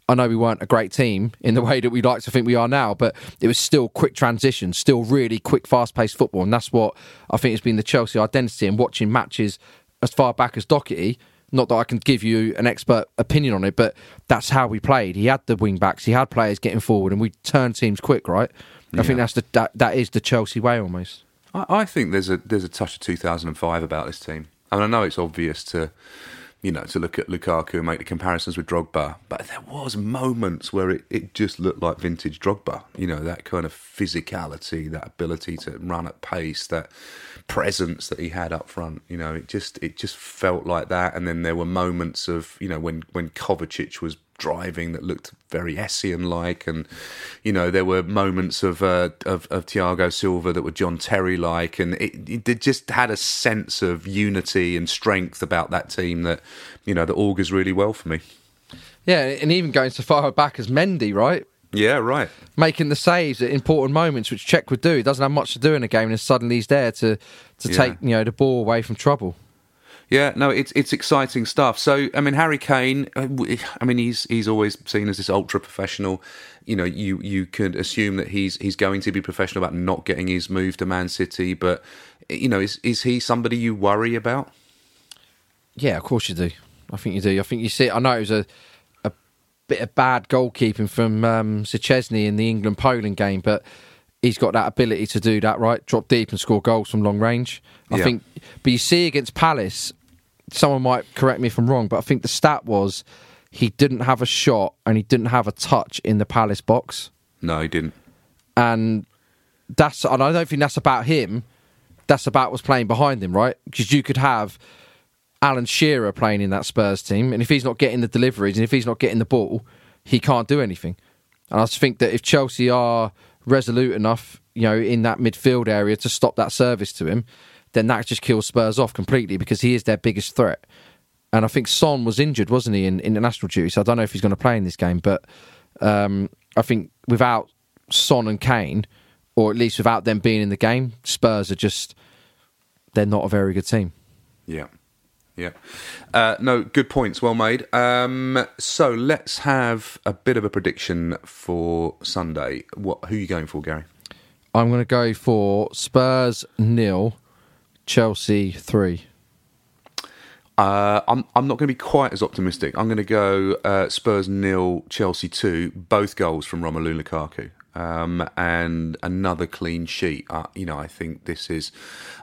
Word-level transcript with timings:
I 0.09 0.15
know 0.15 0.29
we 0.29 0.35
weren't 0.35 0.61
a 0.61 0.65
great 0.65 0.91
team 0.91 1.31
in 1.41 1.53
the 1.53 1.61
way 1.63 1.79
that 1.79 1.89
we 1.89 2.01
like 2.01 2.21
to 2.23 2.31
think 2.31 2.47
we 2.47 2.55
are 2.55 2.67
now, 2.67 2.93
but 2.93 3.15
it 3.41 3.47
was 3.47 3.57
still 3.57 3.89
quick 3.89 4.15
transition, 4.15 4.73
still 4.73 5.03
really 5.03 5.39
quick, 5.39 5.67
fast 5.67 5.95
paced 5.95 6.17
football. 6.17 6.43
And 6.43 6.53
that's 6.53 6.71
what 6.71 6.95
I 7.29 7.37
think 7.37 7.51
has 7.51 7.61
been 7.61 7.75
the 7.75 7.83
Chelsea 7.83 8.19
identity. 8.19 8.67
And 8.67 8.77
watching 8.77 9.11
matches 9.11 9.59
as 10.01 10.11
far 10.11 10.33
back 10.33 10.57
as 10.57 10.65
Docherty, 10.65 11.17
not 11.51 11.69
that 11.69 11.75
I 11.75 11.83
can 11.83 11.97
give 11.99 12.23
you 12.23 12.53
an 12.57 12.67
expert 12.67 13.05
opinion 13.17 13.53
on 13.53 13.63
it, 13.63 13.75
but 13.75 13.95
that's 14.27 14.49
how 14.49 14.67
we 14.67 14.79
played. 14.79 15.15
He 15.15 15.27
had 15.27 15.41
the 15.45 15.55
wing 15.55 15.77
backs, 15.77 16.05
he 16.05 16.11
had 16.11 16.29
players 16.29 16.59
getting 16.59 16.79
forward, 16.79 17.13
and 17.13 17.21
we 17.21 17.29
turned 17.43 17.75
teams 17.75 18.01
quick, 18.01 18.27
right? 18.27 18.51
I 18.97 19.03
think 19.03 19.17
that's 19.17 19.33
the 19.33 19.43
that, 19.51 19.71
that 19.75 19.95
is 19.95 20.09
the 20.11 20.21
Chelsea 20.21 20.59
way 20.59 20.79
almost. 20.79 21.23
I, 21.53 21.65
I 21.69 21.85
think 21.85 22.11
there's 22.11 22.29
a 22.29 22.37
there's 22.37 22.63
a 22.63 22.69
touch 22.69 22.95
of 22.95 22.99
2005 23.01 23.83
about 23.83 24.07
this 24.07 24.19
team. 24.19 24.47
I 24.71 24.75
mean, 24.75 24.83
I 24.83 24.87
know 24.87 25.03
it's 25.03 25.19
obvious 25.19 25.63
to 25.65 25.91
you 26.61 26.71
know 26.71 26.83
to 26.83 26.99
look 26.99 27.19
at 27.19 27.27
Lukaku 27.27 27.75
and 27.75 27.85
make 27.85 27.99
the 27.99 28.05
comparisons 28.05 28.57
with 28.57 28.65
Drogba, 28.65 29.15
but 29.29 29.47
there 29.47 29.61
was 29.61 29.95
moments 29.95 30.73
where 30.73 30.89
it, 30.89 31.03
it 31.09 31.33
just 31.33 31.59
looked 31.59 31.81
like 31.81 31.99
vintage 31.99 32.39
Drogba. 32.39 32.83
You 32.97 33.07
know 33.07 33.19
that 33.19 33.43
kind 33.43 33.65
of 33.65 33.73
physicality, 33.73 34.89
that 34.91 35.07
ability 35.07 35.57
to 35.57 35.77
run 35.77 36.07
at 36.07 36.21
pace, 36.21 36.67
that 36.67 36.91
presence 37.47 38.09
that 38.09 38.19
he 38.19 38.29
had 38.29 38.51
up 38.51 38.69
front. 38.69 39.01
You 39.07 39.17
know, 39.17 39.33
it 39.33 39.47
just 39.47 39.77
it 39.81 39.97
just 39.97 40.15
felt 40.15 40.65
like 40.65 40.89
that. 40.89 41.15
And 41.15 41.27
then 41.27 41.43
there 41.43 41.55
were 41.55 41.65
moments 41.65 42.27
of 42.27 42.57
you 42.59 42.69
know 42.69 42.79
when 42.79 43.03
when 43.13 43.29
Kovacic 43.29 44.01
was 44.01 44.17
driving 44.37 44.91
that 44.91 45.03
looked 45.03 45.31
very 45.49 45.75
Essien 45.75 46.27
like, 46.27 46.67
and 46.67 46.87
you 47.43 47.51
know 47.51 47.71
there 47.71 47.85
were 47.85 48.03
moments 48.03 48.63
of 48.63 48.81
uh, 48.83 49.09
of, 49.25 49.47
of 49.49 49.65
Thiago 49.65 50.11
Silva 50.11 50.53
that 50.53 50.61
were 50.61 50.71
John 50.71 50.97
Terry 50.97 51.37
like, 51.37 51.79
and 51.79 51.95
it, 51.95 52.47
it 52.47 52.61
just 52.61 52.89
had 52.89 53.09
a 53.09 53.17
sense 53.17 53.81
of 53.81 54.05
unity 54.07 54.77
and 54.77 54.89
strength 54.89 55.41
about 55.41 55.71
that 55.71 55.89
team 55.89 56.23
that 56.23 56.41
you 56.85 56.93
know 56.93 57.05
that 57.05 57.13
augurs 57.15 57.51
really 57.51 57.73
well 57.73 57.93
for 57.93 58.09
me. 58.09 58.19
Yeah, 59.05 59.21
and 59.25 59.51
even 59.51 59.71
going 59.71 59.89
so 59.89 60.03
far 60.03 60.31
back 60.31 60.59
as 60.59 60.67
Mendy, 60.67 61.13
right? 61.13 61.45
Yeah, 61.73 61.97
right. 61.97 62.29
Making 62.55 62.89
the 62.89 62.95
saves 62.95 63.41
at 63.41 63.49
important 63.49 63.93
moments, 63.93 64.31
which 64.31 64.45
Cech 64.47 64.69
would 64.69 64.81
do. 64.81 64.95
He 64.97 65.03
doesn't 65.03 65.21
have 65.21 65.31
much 65.31 65.53
to 65.53 65.59
do 65.59 65.73
in 65.73 65.83
a 65.83 65.87
game, 65.87 66.09
and 66.09 66.19
suddenly 66.19 66.55
he's 66.55 66.67
there 66.67 66.91
to 66.93 67.15
to 67.17 67.69
Yeah. 67.69 67.77
take 67.77 67.93
you 68.01 68.09
know 68.09 68.23
the 68.23 68.31
ball 68.31 68.61
away 68.61 68.81
from 68.81 68.95
trouble. 68.95 69.35
Yeah, 70.09 70.31
no, 70.37 70.49
it's 70.49 70.71
it's 70.73 70.93
exciting 70.93 71.45
stuff. 71.45 71.77
So, 71.77 72.07
I 72.13 72.21
mean, 72.21 72.33
Harry 72.33 72.57
Kane. 72.57 73.09
I 73.15 73.27
mean, 73.85 73.97
he's 73.97 74.23
he's 74.25 74.47
always 74.47 74.77
seen 74.85 75.09
as 75.09 75.17
this 75.17 75.29
ultra 75.29 75.59
professional. 75.59 76.21
You 76.65 76.77
know, 76.77 76.85
you 76.85 77.19
you 77.21 77.45
could 77.45 77.75
assume 77.75 78.15
that 78.15 78.29
he's 78.29 78.55
he's 78.57 78.77
going 78.77 79.01
to 79.01 79.11
be 79.11 79.21
professional 79.21 79.63
about 79.63 79.75
not 79.75 80.05
getting 80.05 80.27
his 80.27 80.49
move 80.49 80.77
to 80.77 80.85
Man 80.85 81.09
City. 81.09 81.53
But 81.53 81.83
you 82.29 82.47
know, 82.47 82.59
is 82.61 82.79
is 82.83 83.03
he 83.03 83.19
somebody 83.19 83.57
you 83.57 83.75
worry 83.75 84.15
about? 84.15 84.49
Yeah, 85.75 85.97
of 85.97 86.03
course 86.03 86.29
you 86.29 86.35
do. 86.35 86.51
I 86.91 86.97
think 86.97 87.15
you 87.15 87.21
do. 87.21 87.37
I 87.39 87.43
think 87.43 87.61
you 87.61 87.69
see. 87.69 87.89
I 87.89 87.99
know 87.99 88.15
it 88.15 88.19
was 88.21 88.31
a 88.31 88.45
a 89.03 89.11
bit 89.67 89.81
of 89.81 89.93
bad 89.93 90.29
goalkeeping 90.29 90.89
from 90.89 91.25
um, 91.25 91.63
Szczesny 91.63 92.25
in 92.27 92.37
the 92.37 92.49
England 92.49 92.77
Poland 92.77 93.17
game, 93.17 93.41
but 93.41 93.61
he's 94.21 94.37
got 94.37 94.53
that 94.53 94.67
ability 94.67 95.07
to 95.07 95.19
do 95.19 95.41
that. 95.41 95.59
Right, 95.59 95.85
drop 95.85 96.07
deep 96.07 96.29
and 96.31 96.39
score 96.39 96.61
goals 96.61 96.89
from 96.89 97.03
long 97.03 97.19
range. 97.19 97.61
I 97.91 97.97
Yeah. 97.97 98.03
think. 98.05 98.23
But 98.63 98.71
you 98.71 98.77
see 98.77 99.05
against 99.07 99.33
Palace, 99.33 99.93
someone 100.51 100.81
might 100.81 101.05
correct 101.15 101.39
me 101.39 101.47
if 101.47 101.57
I'm 101.57 101.69
wrong, 101.69 101.87
but 101.87 101.97
I 101.97 102.01
think 102.01 102.21
the 102.21 102.27
stat 102.27 102.65
was 102.65 103.03
he 103.51 103.69
didn't 103.69 104.01
have 104.01 104.21
a 104.21 104.25
shot 104.25 104.73
and 104.85 104.97
he 104.97 105.03
didn't 105.03 105.27
have 105.27 105.47
a 105.47 105.51
touch 105.51 105.99
in 106.03 106.17
the 106.17 106.25
Palace 106.25 106.61
box. 106.61 107.11
No, 107.41 107.61
he 107.61 107.67
didn't. 107.67 107.93
and 108.55 109.05
that's 109.75 110.05
and 110.05 110.23
I 110.23 110.31
don't 110.31 110.47
think 110.47 110.59
that's 110.61 110.77
about 110.77 111.05
him. 111.05 111.43
That's 112.07 112.25
about 112.25 112.51
what's 112.51 112.61
playing 112.63 112.87
behind 112.87 113.21
him, 113.21 113.35
right? 113.35 113.55
Because 113.65 113.91
you 113.91 114.01
could 114.01 114.17
have 114.17 114.57
Alan 115.41 115.65
Shearer 115.65 116.11
playing 116.13 116.41
in 116.41 116.49
that 116.51 116.65
Spurs 116.65 117.01
team, 117.03 117.33
and 117.33 117.41
if 117.41 117.49
he's 117.49 117.65
not 117.65 117.77
getting 117.77 118.01
the 118.01 118.07
deliveries 118.07 118.57
and 118.57 118.63
if 118.63 118.71
he's 118.71 118.85
not 118.85 118.99
getting 118.99 119.19
the 119.19 119.25
ball, 119.25 119.65
he 120.03 120.19
can't 120.19 120.47
do 120.47 120.61
anything. 120.61 120.95
And 121.51 121.59
I 121.59 121.63
just 121.63 121.79
think 121.79 121.99
that 121.99 122.13
if 122.13 122.21
Chelsea 122.21 122.69
are 122.69 123.11
resolute 123.45 123.93
enough, 123.93 124.41
you 124.55 124.63
know, 124.63 124.77
in 124.77 125.01
that 125.03 125.19
midfield 125.19 125.67
area 125.67 125.95
to 125.97 126.09
stop 126.09 126.35
that 126.37 126.51
service 126.51 126.91
to 126.93 127.05
him, 127.05 127.25
then 127.77 127.87
that 127.87 128.05
just 128.05 128.21
kills 128.21 128.45
Spurs 128.45 128.79
off 128.79 128.93
completely 128.93 129.37
because 129.37 129.61
he 129.61 129.75
is 129.75 129.83
their 129.83 129.97
biggest 129.97 130.35
threat. 130.35 130.65
And 131.31 131.45
I 131.45 131.47
think 131.47 131.67
Son 131.67 132.05
was 132.05 132.19
injured, 132.19 132.49
wasn't 132.49 132.75
he, 132.75 132.85
in 132.85 132.99
international 133.01 133.47
duty? 133.47 133.69
So 133.69 133.81
I 133.81 133.83
don't 133.83 133.97
know 133.97 134.03
if 134.03 134.13
he's 134.13 134.21
going 134.21 134.31
to 134.31 134.35
play 134.35 134.57
in 134.57 134.63
this 134.63 134.75
game, 134.75 134.99
but 134.99 135.25
um, 135.81 136.29
I 136.55 136.61
think 136.61 136.91
without 137.07 137.51
Son 137.89 138.27
and 138.27 138.39
Kane, 138.39 138.85
or 139.35 139.51
at 139.51 139.57
least 139.57 139.77
without 139.77 140.05
them 140.05 140.19
being 140.19 140.41
in 140.41 140.49
the 140.49 140.57
game, 140.57 140.93
Spurs 141.03 141.51
are 141.51 141.55
just 141.55 141.95
they're 142.93 143.05
not 143.05 143.23
a 143.23 143.29
very 143.29 143.53
good 143.53 143.67
team. 143.67 143.93
Yeah. 144.45 144.67
Yeah. 145.35 145.51
Uh, 146.13 146.35
no, 146.39 146.63
good 146.63 146.89
points. 146.89 147.21
Well 147.21 147.35
made. 147.35 147.71
Um, 147.73 148.47
so 148.57 148.89
let's 148.89 149.39
have 149.39 149.99
a 150.05 150.13
bit 150.13 150.35
of 150.35 150.43
a 150.43 150.49
prediction 150.49 151.15
for 151.23 151.95
Sunday. 152.01 152.63
What? 152.73 153.05
Who 153.05 153.15
are 153.15 153.19
you 153.19 153.27
going 153.27 153.45
for, 153.45 153.61
Garry? 153.61 153.83
I'm 154.55 154.69
going 154.69 154.81
to 154.81 154.85
go 154.85 155.13
for 155.13 155.69
Spurs 155.73 156.43
nil, 156.57 157.15
Chelsea 157.87 158.51
three. 158.51 159.05
Uh, 160.57 161.01
I'm 161.07 161.25
I'm 161.35 161.47
not 161.47 161.57
going 161.57 161.67
to 161.67 161.73
be 161.73 161.75
quite 161.75 162.13
as 162.13 162.21
optimistic. 162.21 162.77
I'm 162.77 162.87
going 162.87 162.97
to 162.97 163.03
go 163.03 163.57
uh, 163.63 163.89
Spurs 163.89 164.29
nil, 164.29 164.83
Chelsea 164.89 165.29
two, 165.29 165.71
both 165.71 166.15
goals 166.15 166.45
from 166.45 166.61
Romelu 166.61 167.01
Lukaku. 167.01 167.49
Um, 167.73 168.27
and 168.35 168.97
another 169.03 169.45
clean 169.45 169.85
sheet. 169.85 170.25
Uh, 170.31 170.47
you 170.55 170.65
know, 170.65 170.79
I 170.79 170.87
think 170.87 171.25
this 171.25 171.49
is 171.49 171.71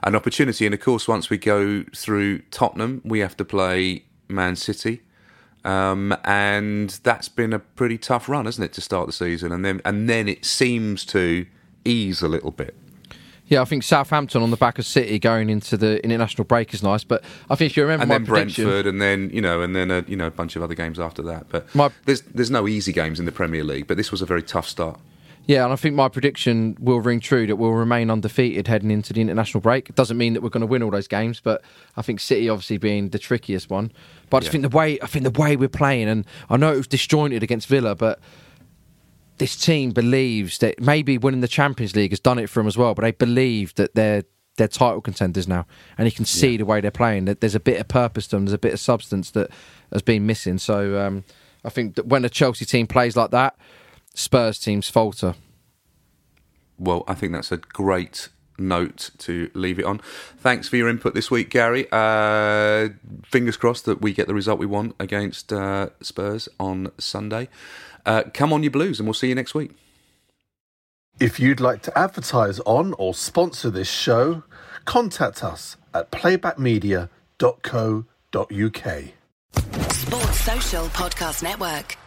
an 0.03 0.13
opportunity. 0.13 0.65
And 0.65 0.75
of 0.75 0.81
course, 0.81 1.07
once 1.07 1.29
we 1.29 1.37
go 1.37 1.85
through 1.95 2.39
Tottenham, 2.51 3.01
we 3.05 3.19
have 3.19 3.37
to 3.37 3.45
play 3.45 4.03
Man 4.27 4.57
City, 4.57 5.01
um, 5.63 6.13
and 6.25 6.89
that's 7.03 7.29
been 7.29 7.53
a 7.53 7.59
pretty 7.59 7.97
tough 7.97 8.27
run, 8.27 8.45
hasn't 8.45 8.65
it, 8.65 8.73
to 8.73 8.81
start 8.81 9.07
the 9.07 9.13
season? 9.13 9.53
And 9.53 9.63
then 9.63 9.81
and 9.85 10.09
then 10.09 10.27
it 10.27 10.43
seems 10.43 11.05
to 11.05 11.45
ease 11.85 12.21
a 12.21 12.27
little 12.27 12.51
bit. 12.51 12.75
Yeah, 13.47 13.61
I 13.61 13.65
think 13.65 13.83
Southampton 13.83 14.41
on 14.41 14.49
the 14.49 14.57
back 14.57 14.79
of 14.79 14.85
City 14.87 15.19
going 15.19 15.49
into 15.51 15.77
the 15.77 16.03
international 16.03 16.45
break 16.45 16.73
is 16.73 16.81
nice, 16.81 17.03
but 17.03 17.23
I 17.49 17.55
think 17.55 17.71
if 17.71 17.77
you 17.77 17.83
remember 17.83 18.01
and 18.03 18.09
my 18.09 18.17
then 18.17 18.25
Brentford, 18.25 18.87
and 18.87 18.99
then 18.99 19.29
you 19.31 19.41
know, 19.41 19.61
and 19.61 19.75
then 19.75 19.91
a 19.91 20.03
you 20.07 20.15
know 20.15 20.25
a 20.27 20.31
bunch 20.31 20.55
of 20.55 20.63
other 20.63 20.73
games 20.73 20.99
after 20.99 21.21
that. 21.23 21.47
But 21.49 21.73
My- 21.75 21.91
there's 22.05 22.21
there's 22.21 22.49
no 22.49 22.67
easy 22.67 22.91
games 22.91 23.19
in 23.19 23.25
the 23.25 23.31
Premier 23.31 23.63
League, 23.63 23.85
but 23.87 23.97
this 23.97 24.11
was 24.11 24.21
a 24.21 24.25
very 24.25 24.41
tough 24.41 24.67
start. 24.67 24.99
Yeah, 25.47 25.63
and 25.63 25.71
I 25.71 25.75
think 25.75 25.93
my 25.93 26.09
prediction 26.09 26.75
will 26.79 26.99
ring 27.01 27.19
true 27.19 27.45
that 27.45 27.57
we'll 27.57 27.69
remain 27.73 28.09
undefeated 28.09 28.67
heading 28.67 28.89
into 28.89 29.13
the 29.13 29.21
international 29.21 29.61
break. 29.61 29.89
It 29.89 29.95
doesn't 29.95 30.17
mean 30.17 30.33
that 30.33 30.41
we're 30.41 30.49
going 30.49 30.61
to 30.61 30.65
win 30.67 30.81
all 30.81 30.89
those 30.89 31.07
games, 31.07 31.39
but 31.39 31.61
I 31.95 32.01
think 32.01 32.19
City 32.19 32.49
obviously 32.49 32.77
being 32.77 33.09
the 33.09 33.19
trickiest 33.19 33.69
one. 33.69 33.91
But 34.31 34.37
I 34.37 34.39
just 34.39 34.47
Yeah. 34.47 34.51
think 34.61 34.71
the 34.71 34.75
way 34.75 34.99
I 35.01 35.05
think 35.05 35.23
the 35.23 35.39
way 35.39 35.55
we're 35.55 35.69
playing, 35.69 36.07
and 36.09 36.25
I 36.49 36.57
know 36.57 36.73
it 36.73 36.77
was 36.77 36.87
disjointed 36.87 37.43
against 37.43 37.67
Villa, 37.67 37.93
but 37.93 38.19
this 39.37 39.55
team 39.55 39.91
believes 39.91 40.59
that 40.59 40.79
maybe 40.79 41.17
winning 41.17 41.41
the 41.41 41.47
Champions 41.47 41.95
League 41.95 42.11
has 42.11 42.19
done 42.19 42.39
it 42.39 42.49
for 42.49 42.59
them 42.59 42.67
as 42.67 42.77
well. 42.77 42.93
But 42.93 43.03
they 43.03 43.11
believe 43.11 43.75
that 43.75 43.95
they're 43.95 44.23
they're 44.57 44.67
title 44.69 45.01
contenders 45.01 45.47
now, 45.47 45.65
and 45.97 46.07
you 46.07 46.11
can 46.11 46.25
see 46.25 46.55
the 46.57 46.65
way 46.65 46.79
they're 46.79 46.91
playing 46.91 47.25
that 47.25 47.41
there's 47.41 47.55
a 47.55 47.59
bit 47.59 47.79
of 47.79 47.87
purpose 47.87 48.27
to 48.27 48.37
them. 48.37 48.45
There's 48.45 48.53
a 48.53 48.57
bit 48.57 48.73
of 48.73 48.79
substance 48.79 49.31
that 49.31 49.51
has 49.91 50.01
been 50.01 50.25
missing. 50.25 50.57
So 50.59 50.97
um, 50.99 51.25
I 51.63 51.69
think 51.69 51.95
that 51.95 52.07
when 52.07 52.23
a 52.23 52.29
Chelsea 52.29 52.65
team 52.65 52.87
plays 52.87 53.17
like 53.17 53.31
that, 53.31 53.57
Spurs 54.13 54.57
teams 54.57 54.87
falter. 54.87 55.35
Well, 56.77 57.03
I 57.07 57.13
think 57.13 57.33
that's 57.33 57.51
a 57.51 57.57
great 57.57 58.29
note 58.57 59.11
to 59.17 59.49
leave 59.53 59.79
it 59.79 59.85
on. 59.85 59.99
Thanks 60.37 60.67
for 60.67 60.77
your 60.77 60.87
input 60.89 61.13
this 61.13 61.29
week, 61.29 61.49
Garry. 61.49 61.87
Uh, 61.91 62.89
fingers 63.25 63.57
crossed 63.57 63.85
that 63.85 64.01
we 64.01 64.13
get 64.13 64.27
the 64.27 64.33
result 64.33 64.59
we 64.59 64.65
want 64.65 64.95
against 64.99 65.51
uh, 65.51 65.89
Spurs 66.01 66.47
on 66.59 66.91
Sunday. 66.97 67.49
Uh, 68.05 68.23
come 68.33 68.51
on, 68.53 68.63
your 68.63 68.71
Blues, 68.71 68.99
and 68.99 69.07
we'll 69.07 69.13
see 69.13 69.29
you 69.29 69.35
next 69.35 69.55
week. 69.55 69.71
If 71.19 71.39
you'd 71.39 71.61
like 71.61 71.81
to 71.83 71.97
advertise 71.97 72.59
on 72.61 72.93
or 72.97 73.13
sponsor 73.13 73.69
this 73.69 73.89
show, 73.89 74.43
contact 74.83 75.43
us 75.43 75.77
at 75.93 76.11
playbackmedia.co.uk. 76.11 79.03
Sports 79.93 80.41
Social 80.41 80.85
Podcast 80.87 81.41
Network. 81.41 81.97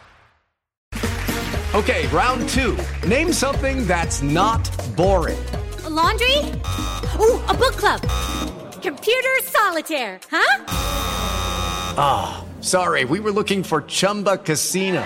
Okay, 1.75 2.07
round 2.07 2.47
two. 2.49 2.77
Name 3.07 3.31
something 3.31 3.85
that's 3.85 4.21
not 4.21 4.69
boring. 4.95 5.37
A 5.85 5.89
laundry? 5.89 6.37
Ooh, 7.19 7.39
a 7.47 7.53
book 7.53 7.75
club. 7.75 8.01
Computer 8.81 9.29
solitaire, 9.43 10.19
huh? 10.31 10.63
Ah, 11.97 12.45
sorry, 12.61 13.05
we 13.05 13.19
were 13.19 13.31
looking 13.31 13.63
for 13.63 13.81
Chumba 13.83 14.37
Casino. 14.37 15.05